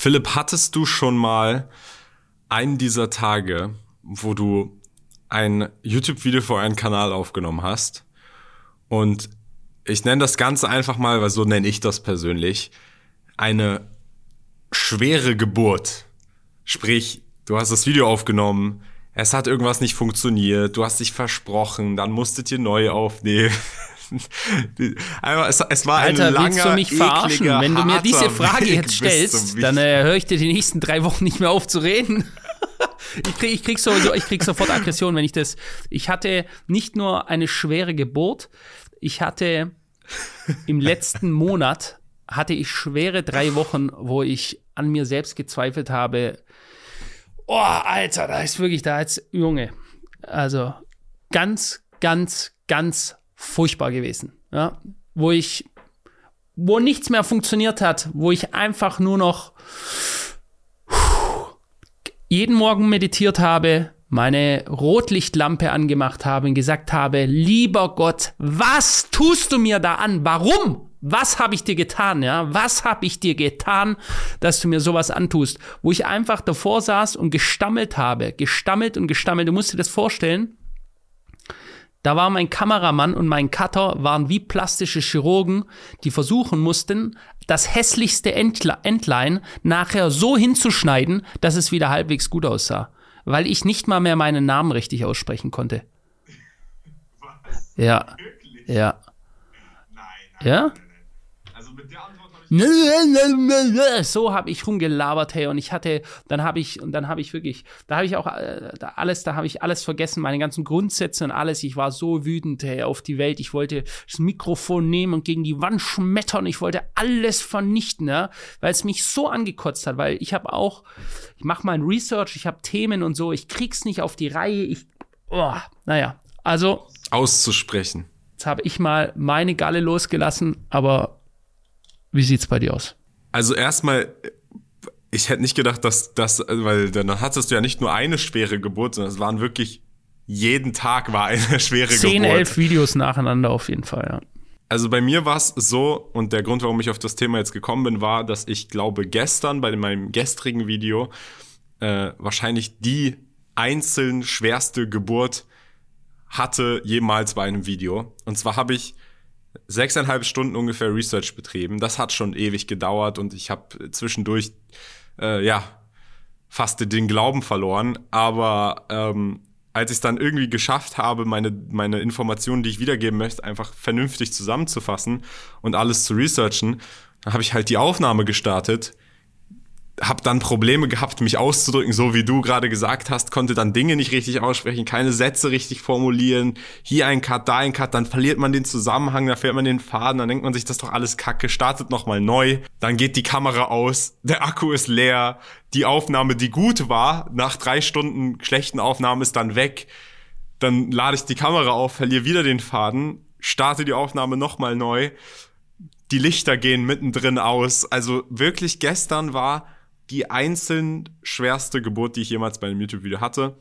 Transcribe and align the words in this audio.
Philipp, 0.00 0.36
hattest 0.36 0.76
du 0.76 0.86
schon 0.86 1.16
mal 1.16 1.68
einen 2.48 2.78
dieser 2.78 3.10
Tage, 3.10 3.74
wo 4.04 4.32
du 4.32 4.80
ein 5.28 5.70
YouTube-Video 5.82 6.40
für 6.40 6.60
einen 6.60 6.76
Kanal 6.76 7.12
aufgenommen 7.12 7.62
hast 7.62 8.04
und 8.86 9.28
ich 9.84 10.04
nenne 10.04 10.20
das 10.20 10.36
Ganze 10.36 10.68
einfach 10.68 10.98
mal, 10.98 11.20
weil 11.20 11.30
so 11.30 11.44
nenne 11.44 11.66
ich 11.66 11.80
das 11.80 12.00
persönlich, 12.00 12.70
eine 13.36 13.88
schwere 14.70 15.34
Geburt. 15.34 16.06
Sprich, 16.62 17.22
du 17.44 17.56
hast 17.56 17.72
das 17.72 17.84
Video 17.88 18.06
aufgenommen, 18.06 18.84
es 19.14 19.34
hat 19.34 19.48
irgendwas 19.48 19.80
nicht 19.80 19.94
funktioniert, 19.94 20.76
du 20.76 20.84
hast 20.84 21.00
dich 21.00 21.10
versprochen, 21.10 21.96
dann 21.96 22.12
musstet 22.12 22.52
ihr 22.52 22.60
neu 22.60 22.90
aufnehmen. 22.90 23.52
es, 25.48 25.60
es 25.68 25.86
war 25.86 25.98
Alter, 25.98 26.28
ein 26.28 26.34
langer, 26.34 26.50
willst 26.50 26.64
du 26.64 26.70
mich 26.70 26.94
verarschen? 26.94 27.46
Wenn 27.46 27.74
du 27.74 27.84
mir 27.84 28.00
diese 28.00 28.30
Frage 28.30 28.66
Weg 28.66 28.74
jetzt 28.74 28.94
stellst, 28.94 29.62
dann 29.62 29.76
äh, 29.76 30.02
höre 30.02 30.16
ich 30.16 30.26
dir 30.26 30.38
die 30.38 30.52
nächsten 30.52 30.80
drei 30.80 31.04
Wochen 31.04 31.24
nicht 31.24 31.40
mehr 31.40 31.50
auf 31.50 31.66
zu 31.66 31.78
reden. 31.80 32.24
ich, 33.16 33.38
krieg, 33.38 33.52
ich, 33.52 33.62
krieg 33.62 33.78
sowieso, 33.78 34.14
ich 34.14 34.24
krieg 34.24 34.42
sofort 34.42 34.70
Aggression, 34.70 35.14
wenn 35.14 35.24
ich 35.24 35.32
das. 35.32 35.56
Ich 35.90 36.08
hatte 36.08 36.46
nicht 36.66 36.96
nur 36.96 37.28
eine 37.28 37.48
schwere 37.48 37.94
Geburt, 37.94 38.48
ich 39.00 39.20
hatte 39.20 39.72
im 40.66 40.80
letzten 40.80 41.30
Monat 41.30 41.98
hatte 42.26 42.54
ich 42.54 42.68
schwere 42.68 43.22
drei 43.22 43.54
Wochen, 43.54 43.88
wo 43.92 44.22
ich 44.22 44.62
an 44.74 44.88
mir 44.88 45.06
selbst 45.06 45.36
gezweifelt 45.36 45.90
habe. 45.90 46.42
Oh, 47.46 47.56
Alter, 47.56 48.28
da 48.28 48.42
ist 48.42 48.58
wirklich 48.58 48.82
da 48.82 49.00
jetzt 49.00 49.22
Junge. 49.32 49.70
Also 50.22 50.74
ganz, 51.30 51.82
ganz, 52.00 52.54
ganz 52.66 53.16
furchtbar 53.38 53.92
gewesen. 53.92 54.32
Ja? 54.50 54.80
Wo 55.14 55.30
ich, 55.30 55.64
wo 56.56 56.80
nichts 56.80 57.08
mehr 57.08 57.22
funktioniert 57.22 57.80
hat, 57.80 58.08
wo 58.12 58.32
ich 58.32 58.52
einfach 58.52 58.98
nur 58.98 59.16
noch 59.16 59.52
jeden 62.28 62.54
Morgen 62.54 62.88
meditiert 62.88 63.38
habe, 63.38 63.92
meine 64.08 64.64
Rotlichtlampe 64.68 65.70
angemacht 65.70 66.26
habe 66.26 66.48
und 66.48 66.54
gesagt 66.54 66.92
habe, 66.92 67.26
lieber 67.26 67.94
Gott, 67.94 68.32
was 68.38 69.10
tust 69.10 69.52
du 69.52 69.58
mir 69.58 69.78
da 69.78 69.96
an? 69.96 70.24
Warum? 70.24 70.90
Was 71.00 71.38
habe 71.38 71.54
ich 71.54 71.62
dir 71.62 71.76
getan, 71.76 72.24
ja? 72.24 72.52
Was 72.52 72.84
habe 72.84 73.06
ich 73.06 73.20
dir 73.20 73.36
getan, 73.36 73.96
dass 74.40 74.58
du 74.60 74.66
mir 74.66 74.80
sowas 74.80 75.12
antust? 75.12 75.60
Wo 75.80 75.92
ich 75.92 76.06
einfach 76.06 76.40
davor 76.40 76.80
saß 76.80 77.14
und 77.14 77.30
gestammelt 77.30 77.96
habe, 77.96 78.32
gestammelt 78.32 78.96
und 78.96 79.06
gestammelt. 79.06 79.46
Du 79.46 79.52
musst 79.52 79.72
dir 79.72 79.76
das 79.76 79.88
vorstellen. 79.88 80.57
Da 82.02 82.16
war 82.16 82.30
mein 82.30 82.48
Kameramann 82.48 83.14
und 83.14 83.26
mein 83.26 83.50
Cutter 83.50 83.94
waren 83.98 84.28
wie 84.28 84.40
plastische 84.40 85.00
Chirurgen, 85.00 85.64
die 86.04 86.10
versuchen 86.10 86.60
mussten, 86.60 87.18
das 87.46 87.74
hässlichste 87.74 88.34
Entlein 88.34 89.40
nachher 89.62 90.10
so 90.10 90.36
hinzuschneiden, 90.36 91.26
dass 91.40 91.56
es 91.56 91.72
wieder 91.72 91.88
halbwegs 91.88 92.30
gut 92.30 92.44
aussah. 92.44 92.90
Weil 93.24 93.46
ich 93.46 93.64
nicht 93.64 93.88
mal 93.88 94.00
mehr 94.00 94.16
meinen 94.16 94.46
Namen 94.46 94.72
richtig 94.72 95.04
aussprechen 95.04 95.50
konnte. 95.50 95.82
Was? 97.20 97.74
Ja. 97.76 98.06
Wirklich? 98.16 98.68
Ja. 98.68 99.00
Nein, 99.92 100.04
nein, 100.40 100.46
ja? 100.46 100.72
So 104.02 104.32
habe 104.32 104.50
ich 104.50 104.66
rumgelabert, 104.66 105.34
hey, 105.34 105.46
und 105.46 105.58
ich 105.58 105.72
hatte, 105.72 106.02
dann 106.28 106.42
habe 106.42 106.60
ich, 106.60 106.80
und 106.80 106.92
dann 106.92 107.08
habe 107.08 107.20
ich 107.20 107.32
wirklich, 107.32 107.64
da 107.86 107.96
habe 107.96 108.06
ich 108.06 108.16
auch 108.16 108.26
äh, 108.26 108.72
da 108.78 108.92
alles, 108.96 109.22
da 109.22 109.34
habe 109.34 109.46
ich 109.46 109.62
alles 109.62 109.84
vergessen, 109.84 110.20
meine 110.20 110.38
ganzen 110.38 110.64
Grundsätze 110.64 111.24
und 111.24 111.30
alles. 111.30 111.62
Ich 111.62 111.76
war 111.76 111.90
so 111.90 112.24
wütend, 112.24 112.62
hey, 112.62 112.82
auf 112.82 113.02
die 113.02 113.18
Welt. 113.18 113.40
Ich 113.40 113.52
wollte 113.52 113.82
das 113.82 114.18
Mikrofon 114.18 114.88
nehmen 114.88 115.14
und 115.14 115.24
gegen 115.24 115.44
die 115.44 115.60
Wand 115.60 115.80
schmettern. 115.80 116.46
Ich 116.46 116.60
wollte 116.60 116.82
alles 116.94 117.42
vernichten, 117.42 118.08
ja, 118.08 118.30
weil 118.60 118.70
es 118.70 118.84
mich 118.84 119.04
so 119.04 119.28
angekotzt 119.28 119.86
hat, 119.86 119.96
weil 119.96 120.16
ich 120.20 120.34
habe 120.34 120.52
auch, 120.52 120.84
ich 121.36 121.44
mache 121.44 121.66
mein 121.66 121.82
Research, 121.82 122.36
ich 122.36 122.46
habe 122.46 122.62
Themen 122.62 123.02
und 123.02 123.14
so, 123.14 123.32
ich 123.32 123.48
krieg's 123.48 123.84
nicht 123.84 124.00
auf 124.00 124.16
die 124.16 124.28
Reihe. 124.28 124.64
Ich, 124.64 124.86
oh, 125.30 125.54
naja, 125.84 126.18
also 126.44 126.86
auszusprechen. 127.10 128.06
Jetzt 128.32 128.46
habe 128.46 128.62
ich 128.62 128.78
mal 128.78 129.12
meine 129.16 129.54
Galle 129.54 129.80
losgelassen, 129.80 130.64
aber 130.70 131.17
wie 132.12 132.22
sieht's 132.22 132.46
bei 132.46 132.58
dir 132.58 132.74
aus? 132.74 132.96
Also 133.32 133.54
erstmal, 133.54 134.14
ich 135.10 135.28
hätte 135.28 135.42
nicht 135.42 135.54
gedacht, 135.54 135.84
dass 135.84 136.14
das, 136.14 136.42
weil 136.48 136.90
dann 136.90 137.20
hattest 137.20 137.50
du 137.50 137.54
ja 137.54 137.60
nicht 137.60 137.80
nur 137.80 137.92
eine 137.92 138.18
schwere 138.18 138.60
Geburt, 138.60 138.94
sondern 138.94 139.12
es 139.12 139.18
waren 139.18 139.40
wirklich 139.40 139.82
jeden 140.26 140.74
Tag 140.74 141.12
war 141.12 141.26
eine 141.26 141.40
schwere 141.60 141.88
Zehn, 141.88 141.98
Geburt. 141.98 142.00
Zehn, 142.00 142.24
elf 142.24 142.56
Videos 142.56 142.94
nacheinander 142.94 143.50
auf 143.50 143.68
jeden 143.68 143.84
Fall, 143.84 144.06
ja. 144.10 144.20
Also 144.70 144.90
bei 144.90 145.00
mir 145.00 145.24
war 145.24 145.38
es 145.38 145.48
so, 145.56 146.10
und 146.12 146.34
der 146.34 146.42
Grund, 146.42 146.62
warum 146.62 146.78
ich 146.80 146.90
auf 146.90 146.98
das 146.98 147.16
Thema 147.16 147.38
jetzt 147.38 147.52
gekommen 147.52 147.84
bin, 147.84 148.00
war, 148.02 148.24
dass 148.24 148.46
ich 148.46 148.68
glaube, 148.68 149.06
gestern 149.06 149.62
bei 149.62 149.74
meinem 149.74 150.12
gestrigen 150.12 150.66
Video 150.66 151.10
äh, 151.80 152.10
wahrscheinlich 152.18 152.78
die 152.78 153.16
einzeln 153.54 154.22
schwerste 154.22 154.86
Geburt 154.86 155.46
hatte 156.28 156.82
jemals 156.84 157.32
bei 157.32 157.44
einem 157.44 157.64
Video. 157.64 158.14
Und 158.26 158.36
zwar 158.36 158.56
habe 158.56 158.74
ich 158.74 158.94
sechseinhalb 159.66 160.24
Stunden 160.24 160.56
ungefähr 160.56 160.94
Research 160.94 161.34
betrieben. 161.34 161.80
Das 161.80 161.98
hat 161.98 162.12
schon 162.12 162.34
ewig 162.34 162.66
gedauert 162.66 163.18
und 163.18 163.34
ich 163.34 163.50
habe 163.50 163.90
zwischendurch, 163.90 164.52
äh, 165.20 165.44
ja, 165.44 165.64
fast 166.48 166.80
den 166.80 167.08
Glauben 167.08 167.42
verloren. 167.42 167.98
Aber 168.10 168.86
ähm, 168.88 169.40
als 169.72 169.90
ich 169.90 169.96
es 169.96 170.00
dann 170.00 170.16
irgendwie 170.16 170.48
geschafft 170.48 170.98
habe, 170.98 171.24
meine, 171.24 171.50
meine 171.70 172.00
Informationen, 172.00 172.62
die 172.62 172.70
ich 172.70 172.80
wiedergeben 172.80 173.18
möchte, 173.18 173.44
einfach 173.44 173.72
vernünftig 173.74 174.32
zusammenzufassen 174.32 175.24
und 175.60 175.74
alles 175.74 176.04
zu 176.04 176.14
researchen, 176.14 176.80
habe 177.26 177.42
ich 177.42 177.54
halt 177.54 177.68
die 177.68 177.76
Aufnahme 177.76 178.24
gestartet 178.24 178.94
habe 180.00 180.22
dann 180.22 180.38
Probleme 180.38 180.88
gehabt, 180.88 181.20
mich 181.20 181.38
auszudrücken, 181.38 181.92
so 181.92 182.14
wie 182.14 182.24
du 182.24 182.40
gerade 182.40 182.68
gesagt 182.68 183.10
hast, 183.10 183.30
konnte 183.30 183.54
dann 183.54 183.72
Dinge 183.72 183.96
nicht 183.96 184.12
richtig 184.12 184.40
aussprechen, 184.40 184.84
keine 184.84 185.12
Sätze 185.12 185.50
richtig 185.50 185.80
formulieren, 185.80 186.54
hier 186.82 187.06
ein 187.06 187.20
Cut, 187.20 187.48
da 187.48 187.58
ein 187.58 187.72
Cut, 187.72 187.94
dann 187.94 188.06
verliert 188.06 188.38
man 188.38 188.52
den 188.52 188.64
Zusammenhang, 188.64 189.26
da 189.26 189.36
fährt 189.36 189.54
man 189.54 189.64
den 189.64 189.80
Faden, 189.80 190.18
dann 190.18 190.28
denkt 190.28 190.44
man 190.44 190.52
sich, 190.52 190.64
das 190.64 190.76
ist 190.76 190.82
doch 190.82 190.92
alles 190.92 191.16
Kacke, 191.16 191.48
startet 191.48 191.90
nochmal 191.90 192.20
neu, 192.20 192.58
dann 192.80 192.96
geht 192.96 193.16
die 193.16 193.22
Kamera 193.22 193.64
aus, 193.64 194.18
der 194.22 194.44
Akku 194.44 194.72
ist 194.72 194.88
leer, 194.88 195.38
die 195.74 195.84
Aufnahme, 195.84 196.36
die 196.36 196.50
gut 196.50 196.88
war, 196.88 197.28
nach 197.32 197.56
drei 197.56 197.80
Stunden 197.80 198.42
schlechten 198.42 198.80
Aufnahmen 198.80 199.22
ist 199.22 199.36
dann 199.36 199.54
weg, 199.54 199.88
dann 200.58 200.90
lade 200.90 201.16
ich 201.16 201.24
die 201.24 201.34
Kamera 201.34 201.70
auf, 201.70 201.92
verliere 201.92 202.24
wieder 202.24 202.42
den 202.42 202.60
Faden, 202.60 203.24
starte 203.40 203.84
die 203.84 203.92
Aufnahme 203.92 204.36
nochmal 204.36 204.76
neu, 204.76 205.10
die 206.10 206.18
Lichter 206.18 206.56
gehen 206.56 206.84
mittendrin 206.84 207.38
aus, 207.38 207.84
also 207.84 208.24
wirklich 208.30 208.80
gestern 208.80 209.32
war 209.32 209.66
die 210.10 210.30
einzeln 210.30 211.08
schwerste 211.22 211.82
Geburt, 211.82 212.16
die 212.16 212.22
ich 212.22 212.30
jemals 212.30 212.58
bei 212.58 212.68
einem 212.68 212.80
YouTube-Video 212.80 213.20
hatte. 213.20 213.56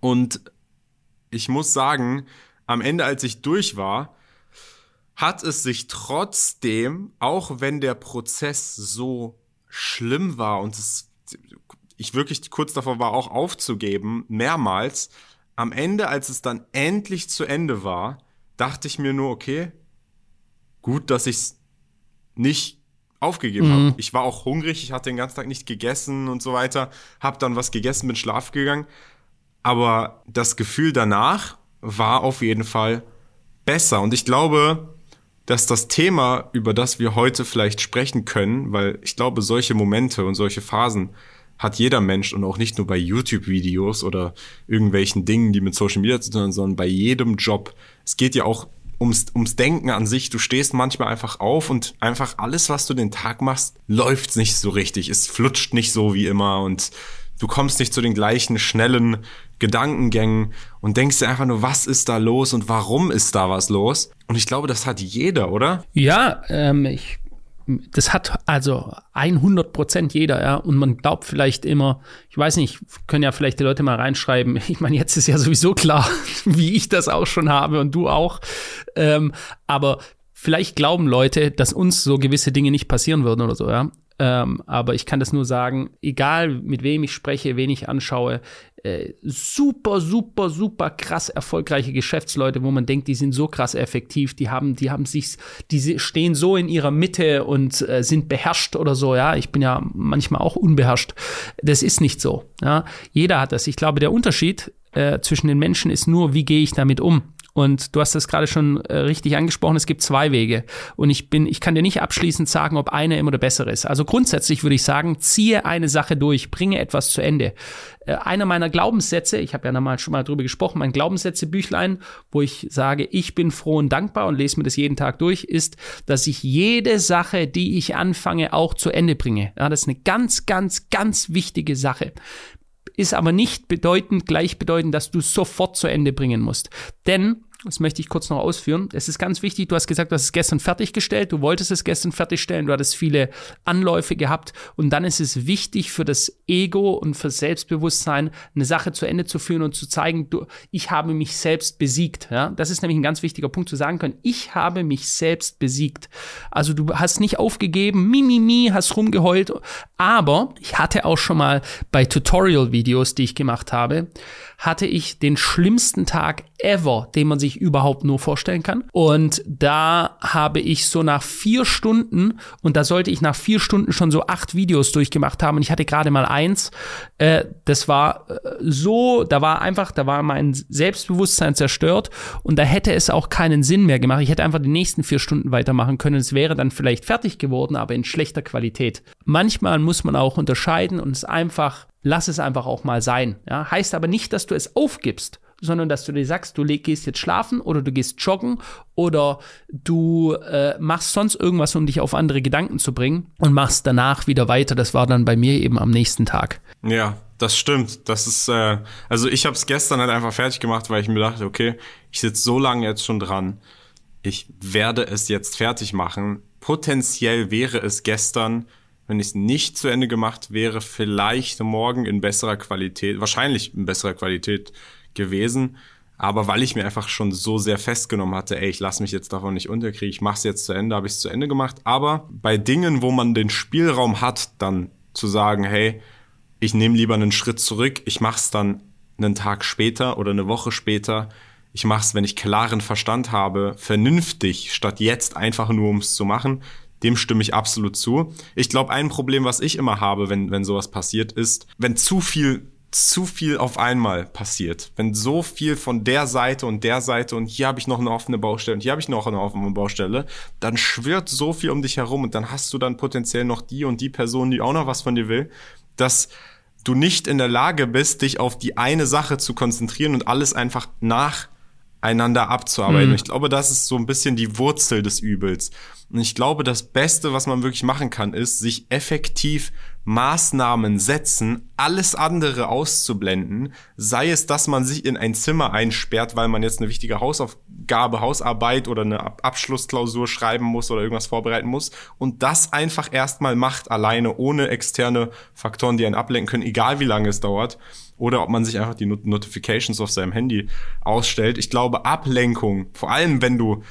Und 0.00 0.40
ich 1.30 1.48
muss 1.48 1.72
sagen, 1.72 2.26
am 2.66 2.80
Ende, 2.80 3.04
als 3.04 3.22
ich 3.22 3.42
durch 3.42 3.76
war, 3.76 4.14
hat 5.16 5.42
es 5.44 5.62
sich 5.62 5.86
trotzdem, 5.86 7.12
auch 7.18 7.60
wenn 7.60 7.80
der 7.80 7.94
Prozess 7.94 8.74
so 8.74 9.38
schlimm 9.68 10.38
war 10.38 10.60
und 10.60 10.74
es, 10.74 11.10
ich 11.96 12.14
wirklich 12.14 12.50
kurz 12.50 12.72
davor 12.72 12.98
war, 12.98 13.12
auch 13.12 13.30
aufzugeben, 13.30 14.24
mehrmals, 14.28 15.10
am 15.56 15.70
Ende, 15.70 16.08
als 16.08 16.28
es 16.28 16.42
dann 16.42 16.66
endlich 16.72 17.30
zu 17.30 17.44
Ende 17.44 17.84
war, 17.84 18.18
dachte 18.56 18.88
ich 18.88 18.98
mir 18.98 19.12
nur, 19.12 19.30
okay, 19.30 19.70
gut, 20.82 21.10
dass 21.10 21.26
ich 21.26 21.36
es 21.36 21.60
nicht 22.34 22.83
aufgegeben 23.24 23.68
mhm. 23.68 23.72
habe. 23.72 23.94
Ich 23.96 24.14
war 24.14 24.22
auch 24.22 24.44
hungrig, 24.44 24.82
ich 24.82 24.92
hatte 24.92 25.10
den 25.10 25.16
ganzen 25.16 25.36
Tag 25.36 25.46
nicht 25.46 25.66
gegessen 25.66 26.28
und 26.28 26.42
so 26.42 26.52
weiter, 26.52 26.90
habe 27.20 27.38
dann 27.38 27.56
was 27.56 27.70
gegessen, 27.70 28.06
bin 28.06 28.16
schlaf 28.16 28.52
gegangen. 28.52 28.86
Aber 29.62 30.22
das 30.26 30.56
Gefühl 30.56 30.92
danach 30.92 31.56
war 31.80 32.22
auf 32.22 32.42
jeden 32.42 32.64
Fall 32.64 33.02
besser. 33.64 34.00
Und 34.00 34.14
ich 34.14 34.24
glaube, 34.24 34.94
dass 35.46 35.66
das 35.66 35.88
Thema, 35.88 36.48
über 36.52 36.72
das 36.72 36.98
wir 36.98 37.14
heute 37.14 37.44
vielleicht 37.44 37.80
sprechen 37.80 38.24
können, 38.24 38.72
weil 38.72 38.98
ich 39.02 39.16
glaube, 39.16 39.42
solche 39.42 39.74
Momente 39.74 40.24
und 40.24 40.34
solche 40.34 40.60
Phasen 40.60 41.10
hat 41.58 41.76
jeder 41.76 42.00
Mensch 42.00 42.32
und 42.32 42.44
auch 42.44 42.58
nicht 42.58 42.78
nur 42.78 42.86
bei 42.86 42.96
YouTube-Videos 42.96 44.04
oder 44.04 44.34
irgendwelchen 44.66 45.24
Dingen, 45.24 45.52
die 45.52 45.60
mit 45.60 45.74
Social 45.74 46.00
Media 46.02 46.20
zu 46.20 46.30
tun 46.30 46.42
haben, 46.42 46.52
sondern 46.52 46.76
bei 46.76 46.86
jedem 46.86 47.36
Job. 47.36 47.74
Es 48.04 48.16
geht 48.16 48.34
ja 48.34 48.44
auch 48.44 48.66
ums, 49.00 49.26
ums 49.34 49.56
Denken 49.56 49.90
an 49.90 50.06
sich. 50.06 50.30
Du 50.30 50.38
stehst 50.38 50.74
manchmal 50.74 51.08
einfach 51.08 51.40
auf 51.40 51.70
und 51.70 51.94
einfach 52.00 52.34
alles, 52.38 52.68
was 52.68 52.86
du 52.86 52.94
den 52.94 53.10
Tag 53.10 53.42
machst, 53.42 53.76
läuft 53.86 54.36
nicht 54.36 54.56
so 54.56 54.70
richtig. 54.70 55.08
Es 55.08 55.26
flutscht 55.26 55.74
nicht 55.74 55.92
so 55.92 56.14
wie 56.14 56.26
immer 56.26 56.62
und 56.62 56.90
du 57.38 57.46
kommst 57.46 57.78
nicht 57.80 57.92
zu 57.92 58.00
den 58.00 58.14
gleichen 58.14 58.58
schnellen 58.58 59.18
Gedankengängen 59.58 60.52
und 60.80 60.96
denkst 60.96 61.18
dir 61.18 61.28
einfach 61.28 61.46
nur, 61.46 61.62
was 61.62 61.86
ist 61.86 62.08
da 62.08 62.18
los 62.18 62.52
und 62.52 62.68
warum 62.68 63.10
ist 63.10 63.34
da 63.34 63.48
was 63.48 63.68
los? 63.68 64.10
Und 64.26 64.36
ich 64.36 64.46
glaube, 64.46 64.66
das 64.66 64.86
hat 64.86 65.00
jeder, 65.00 65.52
oder? 65.52 65.84
Ja, 65.92 66.42
ähm, 66.48 66.86
ich 66.86 67.18
das 67.66 68.12
hat 68.12 68.38
also 68.46 68.92
100 69.12 69.72
Prozent 69.72 70.14
jeder, 70.14 70.42
ja. 70.42 70.56
Und 70.56 70.76
man 70.76 70.96
glaubt 70.96 71.24
vielleicht 71.24 71.64
immer, 71.64 72.00
ich 72.28 72.36
weiß 72.36 72.56
nicht, 72.56 72.80
können 73.06 73.22
ja 73.22 73.32
vielleicht 73.32 73.58
die 73.60 73.64
Leute 73.64 73.82
mal 73.82 73.96
reinschreiben. 73.96 74.58
Ich 74.68 74.80
meine, 74.80 74.96
jetzt 74.96 75.16
ist 75.16 75.26
ja 75.26 75.38
sowieso 75.38 75.74
klar, 75.74 76.08
wie 76.44 76.74
ich 76.74 76.88
das 76.88 77.08
auch 77.08 77.26
schon 77.26 77.48
habe 77.48 77.80
und 77.80 77.94
du 77.94 78.08
auch. 78.08 78.40
Ähm, 78.96 79.32
aber 79.66 79.98
vielleicht 80.32 80.76
glauben 80.76 81.06
Leute, 81.06 81.50
dass 81.50 81.72
uns 81.72 82.04
so 82.04 82.18
gewisse 82.18 82.52
Dinge 82.52 82.70
nicht 82.70 82.88
passieren 82.88 83.24
würden 83.24 83.40
oder 83.40 83.54
so, 83.54 83.70
ja. 83.70 83.90
Ähm, 84.18 84.62
aber 84.66 84.94
ich 84.94 85.06
kann 85.06 85.20
das 85.20 85.32
nur 85.32 85.44
sagen, 85.44 85.90
egal 86.00 86.48
mit 86.48 86.82
wem 86.82 87.02
ich 87.02 87.12
spreche, 87.12 87.56
wen 87.56 87.70
ich 87.70 87.88
anschaue, 87.88 88.40
äh, 88.84 89.14
super, 89.22 90.00
super, 90.00 90.50
super 90.50 90.90
krass 90.90 91.30
erfolgreiche 91.30 91.92
Geschäftsleute, 91.92 92.62
wo 92.62 92.70
man 92.70 92.84
denkt, 92.84 93.08
die 93.08 93.14
sind 93.14 93.32
so 93.32 93.48
krass 93.48 93.74
effektiv, 93.74 94.34
die 94.34 94.50
haben, 94.50 94.76
die 94.76 94.90
haben 94.90 95.06
sich, 95.06 95.38
die 95.70 95.98
stehen 95.98 96.34
so 96.34 96.56
in 96.56 96.68
ihrer 96.68 96.90
Mitte 96.90 97.44
und 97.44 97.80
äh, 97.88 98.02
sind 98.02 98.28
beherrscht 98.28 98.76
oder 98.76 98.94
so, 98.94 99.16
ja. 99.16 99.36
Ich 99.36 99.48
bin 99.48 99.62
ja 99.62 99.82
manchmal 99.94 100.42
auch 100.42 100.56
unbeherrscht. 100.56 101.14
Das 101.62 101.82
ist 101.82 102.00
nicht 102.02 102.20
so. 102.20 102.44
Ja. 102.62 102.84
Jeder 103.10 103.40
hat 103.40 103.52
das. 103.52 103.66
Ich 103.66 103.76
glaube, 103.76 104.00
der 104.00 104.12
Unterschied 104.12 104.70
äh, 104.92 105.20
zwischen 105.20 105.48
den 105.48 105.58
Menschen 105.58 105.90
ist 105.90 106.06
nur, 106.06 106.34
wie 106.34 106.44
gehe 106.44 106.62
ich 106.62 106.72
damit 106.72 107.00
um? 107.00 107.33
Und 107.54 107.94
du 107.94 108.00
hast 108.00 108.16
das 108.16 108.26
gerade 108.26 108.48
schon 108.48 108.80
äh, 108.80 108.96
richtig 108.96 109.36
angesprochen, 109.36 109.76
es 109.76 109.86
gibt 109.86 110.02
zwei 110.02 110.32
Wege. 110.32 110.64
Und 110.96 111.10
ich 111.10 111.30
bin, 111.30 111.46
ich 111.46 111.60
kann 111.60 111.76
dir 111.76 111.82
nicht 111.82 112.02
abschließend 112.02 112.48
sagen, 112.48 112.76
ob 112.76 112.88
einer 112.88 113.16
immer 113.16 113.30
der 113.30 113.38
bessere 113.38 113.70
ist. 113.70 113.86
Also 113.86 114.04
grundsätzlich 114.04 114.64
würde 114.64 114.74
ich 114.74 114.82
sagen, 114.82 115.20
ziehe 115.20 115.64
eine 115.64 115.88
Sache 115.88 116.16
durch, 116.16 116.50
bringe 116.50 116.80
etwas 116.80 117.10
zu 117.10 117.22
Ende. 117.22 117.54
Äh, 118.06 118.14
einer 118.16 118.44
meiner 118.44 118.70
Glaubenssätze, 118.70 119.38
ich 119.38 119.54
habe 119.54 119.68
ja 119.68 119.72
nochmal 119.72 120.00
schon 120.00 120.10
mal 120.10 120.24
drüber 120.24 120.42
gesprochen, 120.42 120.80
mein 120.80 120.90
Glaubenssätze-Büchlein, 120.90 122.00
wo 122.32 122.42
ich 122.42 122.66
sage, 122.70 123.04
ich 123.04 123.36
bin 123.36 123.52
froh 123.52 123.78
und 123.78 123.88
dankbar 123.88 124.26
und 124.26 124.34
lese 124.34 124.58
mir 124.58 124.64
das 124.64 124.74
jeden 124.74 124.96
Tag 124.96 125.20
durch, 125.20 125.44
ist, 125.44 125.76
dass 126.06 126.26
ich 126.26 126.42
jede 126.42 126.98
Sache, 126.98 127.46
die 127.46 127.78
ich 127.78 127.94
anfange, 127.94 128.52
auch 128.52 128.74
zu 128.74 128.90
Ende 128.90 129.14
bringe. 129.14 129.52
Ja, 129.56 129.68
das 129.68 129.82
ist 129.82 129.88
eine 129.88 130.00
ganz, 130.00 130.44
ganz, 130.44 130.90
ganz 130.90 131.30
wichtige 131.30 131.76
Sache 131.76 132.14
ist 132.96 133.14
aber 133.14 133.32
nicht 133.32 133.68
bedeutend, 133.68 134.26
gleichbedeutend, 134.26 134.94
dass 134.94 135.10
du 135.10 135.20
sofort 135.20 135.76
zu 135.76 135.86
Ende 135.86 136.12
bringen 136.12 136.40
musst. 136.40 136.70
Denn 137.06 137.44
das 137.64 137.80
möchte 137.80 138.00
ich 138.00 138.08
kurz 138.08 138.30
noch 138.30 138.38
ausführen. 138.38 138.88
Es 138.92 139.08
ist 139.08 139.18
ganz 139.18 139.42
wichtig, 139.42 139.68
du 139.68 139.74
hast 139.74 139.86
gesagt, 139.86 140.12
du 140.12 140.14
hast 140.14 140.24
es 140.24 140.32
gestern 140.32 140.60
fertiggestellt, 140.60 141.32
du 141.32 141.40
wolltest 141.40 141.70
es 141.70 141.84
gestern 141.84 142.12
fertigstellen, 142.12 142.66
du 142.66 142.72
hattest 142.72 142.94
viele 142.94 143.30
Anläufe 143.64 144.16
gehabt 144.16 144.52
und 144.76 144.90
dann 144.90 145.04
ist 145.04 145.20
es 145.20 145.46
wichtig 145.46 145.90
für 145.90 146.04
das 146.04 146.40
Ego 146.46 146.92
und 146.92 147.14
für 147.14 147.30
Selbstbewusstsein, 147.30 148.30
eine 148.54 148.64
Sache 148.64 148.92
zu 148.92 149.06
Ende 149.06 149.24
zu 149.24 149.38
führen 149.38 149.62
und 149.62 149.74
zu 149.74 149.88
zeigen, 149.88 150.28
du, 150.30 150.46
ich 150.70 150.90
habe 150.90 151.14
mich 151.14 151.36
selbst 151.36 151.78
besiegt. 151.78 152.28
Ja? 152.30 152.50
Das 152.50 152.70
ist 152.70 152.82
nämlich 152.82 152.98
ein 152.98 153.02
ganz 153.02 153.22
wichtiger 153.22 153.48
Punkt 153.48 153.68
zu 153.68 153.76
sagen 153.76 153.98
können. 153.98 154.18
Ich 154.22 154.54
habe 154.54 154.84
mich 154.84 155.08
selbst 155.08 155.58
besiegt. 155.58 156.08
Also 156.50 156.74
du 156.74 156.94
hast 156.94 157.20
nicht 157.20 157.38
aufgegeben, 157.38 158.08
mi, 158.10 158.22
mi, 158.22 158.70
hast 158.72 158.96
rumgeheult, 158.96 159.52
aber 159.96 160.54
ich 160.60 160.78
hatte 160.78 161.04
auch 161.04 161.18
schon 161.18 161.38
mal 161.38 161.62
bei 161.90 162.04
Tutorial-Videos, 162.04 163.14
die 163.14 163.24
ich 163.24 163.34
gemacht 163.34 163.72
habe, 163.72 164.08
hatte 164.58 164.86
ich 164.86 165.18
den 165.18 165.36
schlimmsten 165.36 166.06
Tag 166.06 166.44
ever, 166.58 167.08
den 167.14 167.26
man 167.26 167.38
sich 167.38 167.60
überhaupt 167.60 168.04
nur 168.04 168.18
vorstellen 168.18 168.62
kann. 168.62 168.84
Und 168.92 169.42
da 169.46 170.16
habe 170.20 170.60
ich 170.60 170.88
so 170.88 171.02
nach 171.02 171.22
vier 171.22 171.64
Stunden, 171.64 172.38
und 172.62 172.76
da 172.76 172.84
sollte 172.84 173.10
ich 173.10 173.20
nach 173.20 173.34
vier 173.34 173.60
Stunden 173.60 173.92
schon 173.92 174.10
so 174.10 174.26
acht 174.26 174.54
Videos 174.54 174.92
durchgemacht 174.92 175.42
haben, 175.42 175.56
und 175.56 175.62
ich 175.62 175.70
hatte 175.70 175.84
gerade 175.84 176.10
mal 176.10 176.24
eins, 176.24 176.70
äh, 177.18 177.44
das 177.64 177.88
war 177.88 178.26
äh, 178.28 178.34
so, 178.60 179.24
da 179.24 179.40
war 179.40 179.60
einfach, 179.62 179.90
da 179.90 180.06
war 180.06 180.22
mein 180.22 180.54
Selbstbewusstsein 180.54 181.54
zerstört 181.54 182.10
und 182.42 182.58
da 182.58 182.62
hätte 182.62 182.92
es 182.92 183.10
auch 183.10 183.28
keinen 183.28 183.62
Sinn 183.62 183.86
mehr 183.86 183.98
gemacht. 183.98 184.22
Ich 184.22 184.30
hätte 184.30 184.44
einfach 184.44 184.60
die 184.60 184.68
nächsten 184.68 185.02
vier 185.02 185.18
Stunden 185.18 185.50
weitermachen 185.50 185.98
können. 185.98 186.16
Es 186.16 186.32
wäre 186.32 186.54
dann 186.54 186.70
vielleicht 186.70 187.04
fertig 187.04 187.38
geworden, 187.38 187.76
aber 187.76 187.94
in 187.94 188.04
schlechter 188.04 188.42
Qualität. 188.42 189.02
Manchmal 189.24 189.78
muss 189.78 190.04
man 190.04 190.16
auch 190.16 190.36
unterscheiden 190.36 191.00
und 191.00 191.12
es 191.12 191.24
einfach 191.24 191.86
lass 192.04 192.28
es 192.28 192.38
einfach 192.38 192.66
auch 192.66 192.84
mal 192.84 193.02
sein. 193.02 193.36
Ja? 193.48 193.70
Heißt 193.70 193.94
aber 193.94 194.06
nicht, 194.06 194.32
dass 194.32 194.46
du 194.46 194.54
es 194.54 194.76
aufgibst, 194.76 195.40
sondern 195.64 195.88
dass 195.88 196.04
du 196.04 196.12
dir 196.12 196.26
sagst, 196.26 196.58
du 196.58 196.64
gehst 196.64 197.06
jetzt 197.06 197.18
schlafen 197.18 197.60
oder 197.60 197.82
du 197.82 197.92
gehst 197.92 198.20
joggen 198.20 198.58
oder 198.94 199.38
du 199.72 200.32
äh, 200.32 200.78
machst 200.78 201.12
sonst 201.12 201.34
irgendwas, 201.36 201.74
um 201.74 201.86
dich 201.86 202.00
auf 202.00 202.14
andere 202.14 202.42
Gedanken 202.42 202.78
zu 202.78 202.92
bringen 202.92 203.26
und 203.38 203.52
machst 203.52 203.86
danach 203.86 204.26
wieder 204.26 204.48
weiter. 204.48 204.74
Das 204.74 204.94
war 204.94 205.06
dann 205.06 205.24
bei 205.24 205.36
mir 205.36 205.54
eben 205.54 205.78
am 205.78 205.90
nächsten 205.90 206.26
Tag. 206.26 206.60
Ja, 206.82 207.16
das 207.38 207.56
stimmt. 207.56 208.08
Das 208.08 208.26
ist, 208.26 208.48
äh, 208.48 208.78
also 209.08 209.28
ich 209.28 209.46
habe 209.46 209.56
es 209.56 209.66
gestern 209.66 210.00
halt 210.00 210.10
einfach 210.10 210.32
fertig 210.32 210.60
gemacht, 210.60 210.90
weil 210.90 211.02
ich 211.02 211.08
mir 211.08 211.20
dachte, 211.20 211.44
okay, 211.44 211.74
ich 212.10 212.20
sitze 212.20 212.42
so 212.42 212.58
lange 212.58 212.86
jetzt 212.86 213.04
schon 213.04 213.18
dran. 213.18 213.58
Ich 214.22 214.46
werde 214.60 215.06
es 215.06 215.28
jetzt 215.28 215.56
fertig 215.56 215.92
machen. 215.92 216.42
Potenziell 216.60 217.50
wäre 217.50 217.78
es 217.78 218.02
gestern 218.02 218.66
wenn 219.06 219.20
ich 219.20 219.28
es 219.28 219.34
nicht 219.34 219.76
zu 219.76 219.88
Ende 219.88 220.08
gemacht 220.08 220.50
wäre, 220.50 220.80
vielleicht 220.80 221.60
morgen 221.60 222.06
in 222.06 222.20
besserer 222.20 222.56
Qualität, 222.56 223.20
wahrscheinlich 223.20 223.74
in 223.74 223.84
besserer 223.84 224.14
Qualität 224.14 224.72
gewesen. 225.14 225.76
Aber 226.16 226.46
weil 226.46 226.62
ich 226.62 226.76
mir 226.76 226.84
einfach 226.84 227.08
schon 227.08 227.32
so 227.32 227.58
sehr 227.58 227.78
festgenommen 227.78 228.34
hatte, 228.34 228.60
ey, 228.60 228.68
ich 228.68 228.80
lasse 228.80 229.02
mich 229.02 229.10
jetzt 229.10 229.32
davon 229.32 229.54
nicht 229.54 229.68
unterkriegen, 229.68 230.10
ich 230.10 230.20
mache 230.20 230.36
es 230.36 230.44
jetzt 230.44 230.64
zu 230.64 230.72
Ende, 230.72 230.94
habe 230.94 231.06
ich 231.06 231.14
es 231.14 231.20
zu 231.20 231.28
Ende 231.28 231.48
gemacht. 231.48 231.76
Aber 231.84 232.28
bei 232.30 232.56
Dingen, 232.56 233.02
wo 233.02 233.10
man 233.10 233.34
den 233.34 233.50
Spielraum 233.50 234.20
hat, 234.20 234.50
dann 234.58 234.90
zu 235.12 235.26
sagen, 235.26 235.64
hey, 235.64 236.00
ich 236.60 236.72
nehme 236.72 236.96
lieber 236.96 237.14
einen 237.14 237.32
Schritt 237.32 237.58
zurück, 237.58 238.02
ich 238.04 238.20
mache 238.20 238.36
es 238.36 238.50
dann 238.50 238.82
einen 239.18 239.34
Tag 239.34 239.64
später 239.64 240.18
oder 240.18 240.30
eine 240.30 240.46
Woche 240.46 240.72
später. 240.72 241.28
Ich 241.72 241.84
mache 241.84 242.02
es, 242.02 242.14
wenn 242.14 242.24
ich 242.24 242.36
klaren 242.36 242.80
Verstand 242.80 243.32
habe, 243.32 243.74
vernünftig, 243.76 244.72
statt 244.72 245.00
jetzt 245.00 245.36
einfach 245.36 245.70
nur, 245.70 245.90
um 245.90 245.98
es 245.98 246.14
zu 246.14 246.24
machen 246.24 246.62
dem 247.04 247.16
stimme 247.16 247.42
ich 247.42 247.54
absolut 247.54 247.96
zu. 247.96 248.32
Ich 248.56 248.70
glaube, 248.70 248.90
ein 248.90 249.10
Problem, 249.10 249.44
was 249.44 249.60
ich 249.60 249.76
immer 249.76 250.00
habe, 250.00 250.30
wenn, 250.30 250.50
wenn 250.50 250.64
sowas 250.64 250.90
passiert, 250.90 251.32
ist, 251.32 251.66
wenn 251.76 251.96
zu 251.96 252.20
viel 252.20 252.72
zu 252.94 253.26
viel 253.26 253.58
auf 253.58 253.78
einmal 253.78 254.24
passiert. 254.24 254.92
Wenn 254.96 255.14
so 255.14 255.42
viel 255.42 255.76
von 255.76 256.04
der 256.04 256.26
Seite 256.26 256.66
und 256.66 256.84
der 256.84 257.00
Seite 257.00 257.34
und 257.34 257.46
hier 257.46 257.66
habe 257.66 257.80
ich 257.80 257.86
noch 257.86 257.98
eine 257.98 258.10
offene 258.10 258.38
Baustelle 258.38 258.76
und 258.76 258.82
hier 258.82 258.92
habe 258.92 259.00
ich 259.00 259.08
noch 259.08 259.26
eine 259.26 259.40
offene 259.40 259.70
Baustelle, 259.72 260.26
dann 260.60 260.76
schwirrt 260.76 261.28
so 261.28 261.52
viel 261.52 261.70
um 261.70 261.82
dich 261.82 261.96
herum 261.96 262.22
und 262.22 262.34
dann 262.34 262.50
hast 262.52 262.72
du 262.72 262.78
dann 262.78 262.96
potenziell 262.96 263.44
noch 263.44 263.62
die 263.62 263.84
und 263.84 264.00
die 264.00 264.10
Person, 264.10 264.50
die 264.50 264.60
auch 264.60 264.72
noch 264.72 264.86
was 264.86 265.02
von 265.02 265.14
dir 265.16 265.28
will, 265.28 265.50
dass 265.96 266.28
du 266.84 266.94
nicht 266.94 267.26
in 267.26 267.38
der 267.38 267.48
Lage 267.48 267.86
bist, 267.86 268.22
dich 268.22 268.38
auf 268.38 268.58
die 268.58 268.76
eine 268.76 269.06
Sache 269.06 269.38
zu 269.38 269.54
konzentrieren 269.54 270.14
und 270.14 270.28
alles 270.28 270.52
einfach 270.52 270.86
nacheinander 272.04 272.50
abzuarbeiten. 272.50 273.08
Mhm. 273.08 273.14
Ich 273.14 273.24
glaube, 273.24 273.48
das 273.48 273.70
ist 273.70 273.86
so 273.86 273.96
ein 273.96 274.06
bisschen 274.06 274.36
die 274.36 274.58
Wurzel 274.58 275.02
des 275.02 275.20
Übels. 275.20 275.70
Und 276.12 276.20
ich 276.20 276.34
glaube, 276.34 276.62
das 276.62 276.82
Beste, 276.82 277.32
was 277.32 277.46
man 277.46 277.62
wirklich 277.62 277.82
machen 277.82 278.10
kann, 278.10 278.34
ist, 278.34 278.58
sich 278.58 278.86
effektiv 278.90 279.72
Maßnahmen 280.04 280.98
setzen, 280.98 281.70
alles 281.78 282.14
andere 282.14 282.68
auszublenden, 282.68 283.72
sei 283.96 284.30
es, 284.30 284.44
dass 284.44 284.68
man 284.68 284.84
sich 284.84 285.06
in 285.06 285.16
ein 285.16 285.32
Zimmer 285.32 285.72
einsperrt, 285.72 286.36
weil 286.36 286.48
man 286.48 286.62
jetzt 286.62 286.78
eine 286.78 286.90
wichtige 286.90 287.20
Hausaufgabe, 287.20 288.20
Hausarbeit 288.20 288.86
oder 288.86 289.00
eine 289.00 289.20
Abschlussklausur 289.42 290.28
schreiben 290.28 290.66
muss 290.66 290.90
oder 290.90 291.00
irgendwas 291.00 291.26
vorbereiten 291.26 291.68
muss 291.68 291.90
und 292.18 292.42
das 292.42 292.74
einfach 292.74 293.08
erstmal 293.10 293.56
macht, 293.56 293.90
alleine, 293.90 294.36
ohne 294.36 294.68
externe 294.68 295.30
Faktoren, 295.54 295.96
die 295.96 296.04
einen 296.04 296.14
ablenken 296.14 296.50
können, 296.50 296.68
egal 296.68 297.00
wie 297.00 297.06
lange 297.06 297.30
es 297.30 297.40
dauert 297.40 297.78
oder 298.16 298.42
ob 298.42 298.48
man 298.48 298.64
sich 298.64 298.78
einfach 298.78 298.94
die 298.94 299.06
Notifications 299.06 300.00
auf 300.00 300.10
seinem 300.10 300.32
Handy 300.32 300.68
ausstellt. 301.00 301.58
Ich 301.58 301.70
glaube, 301.70 302.04
Ablenkung, 302.04 302.86
vor 302.94 303.10
allem 303.10 303.42
wenn 303.42 303.58
du 303.58 303.82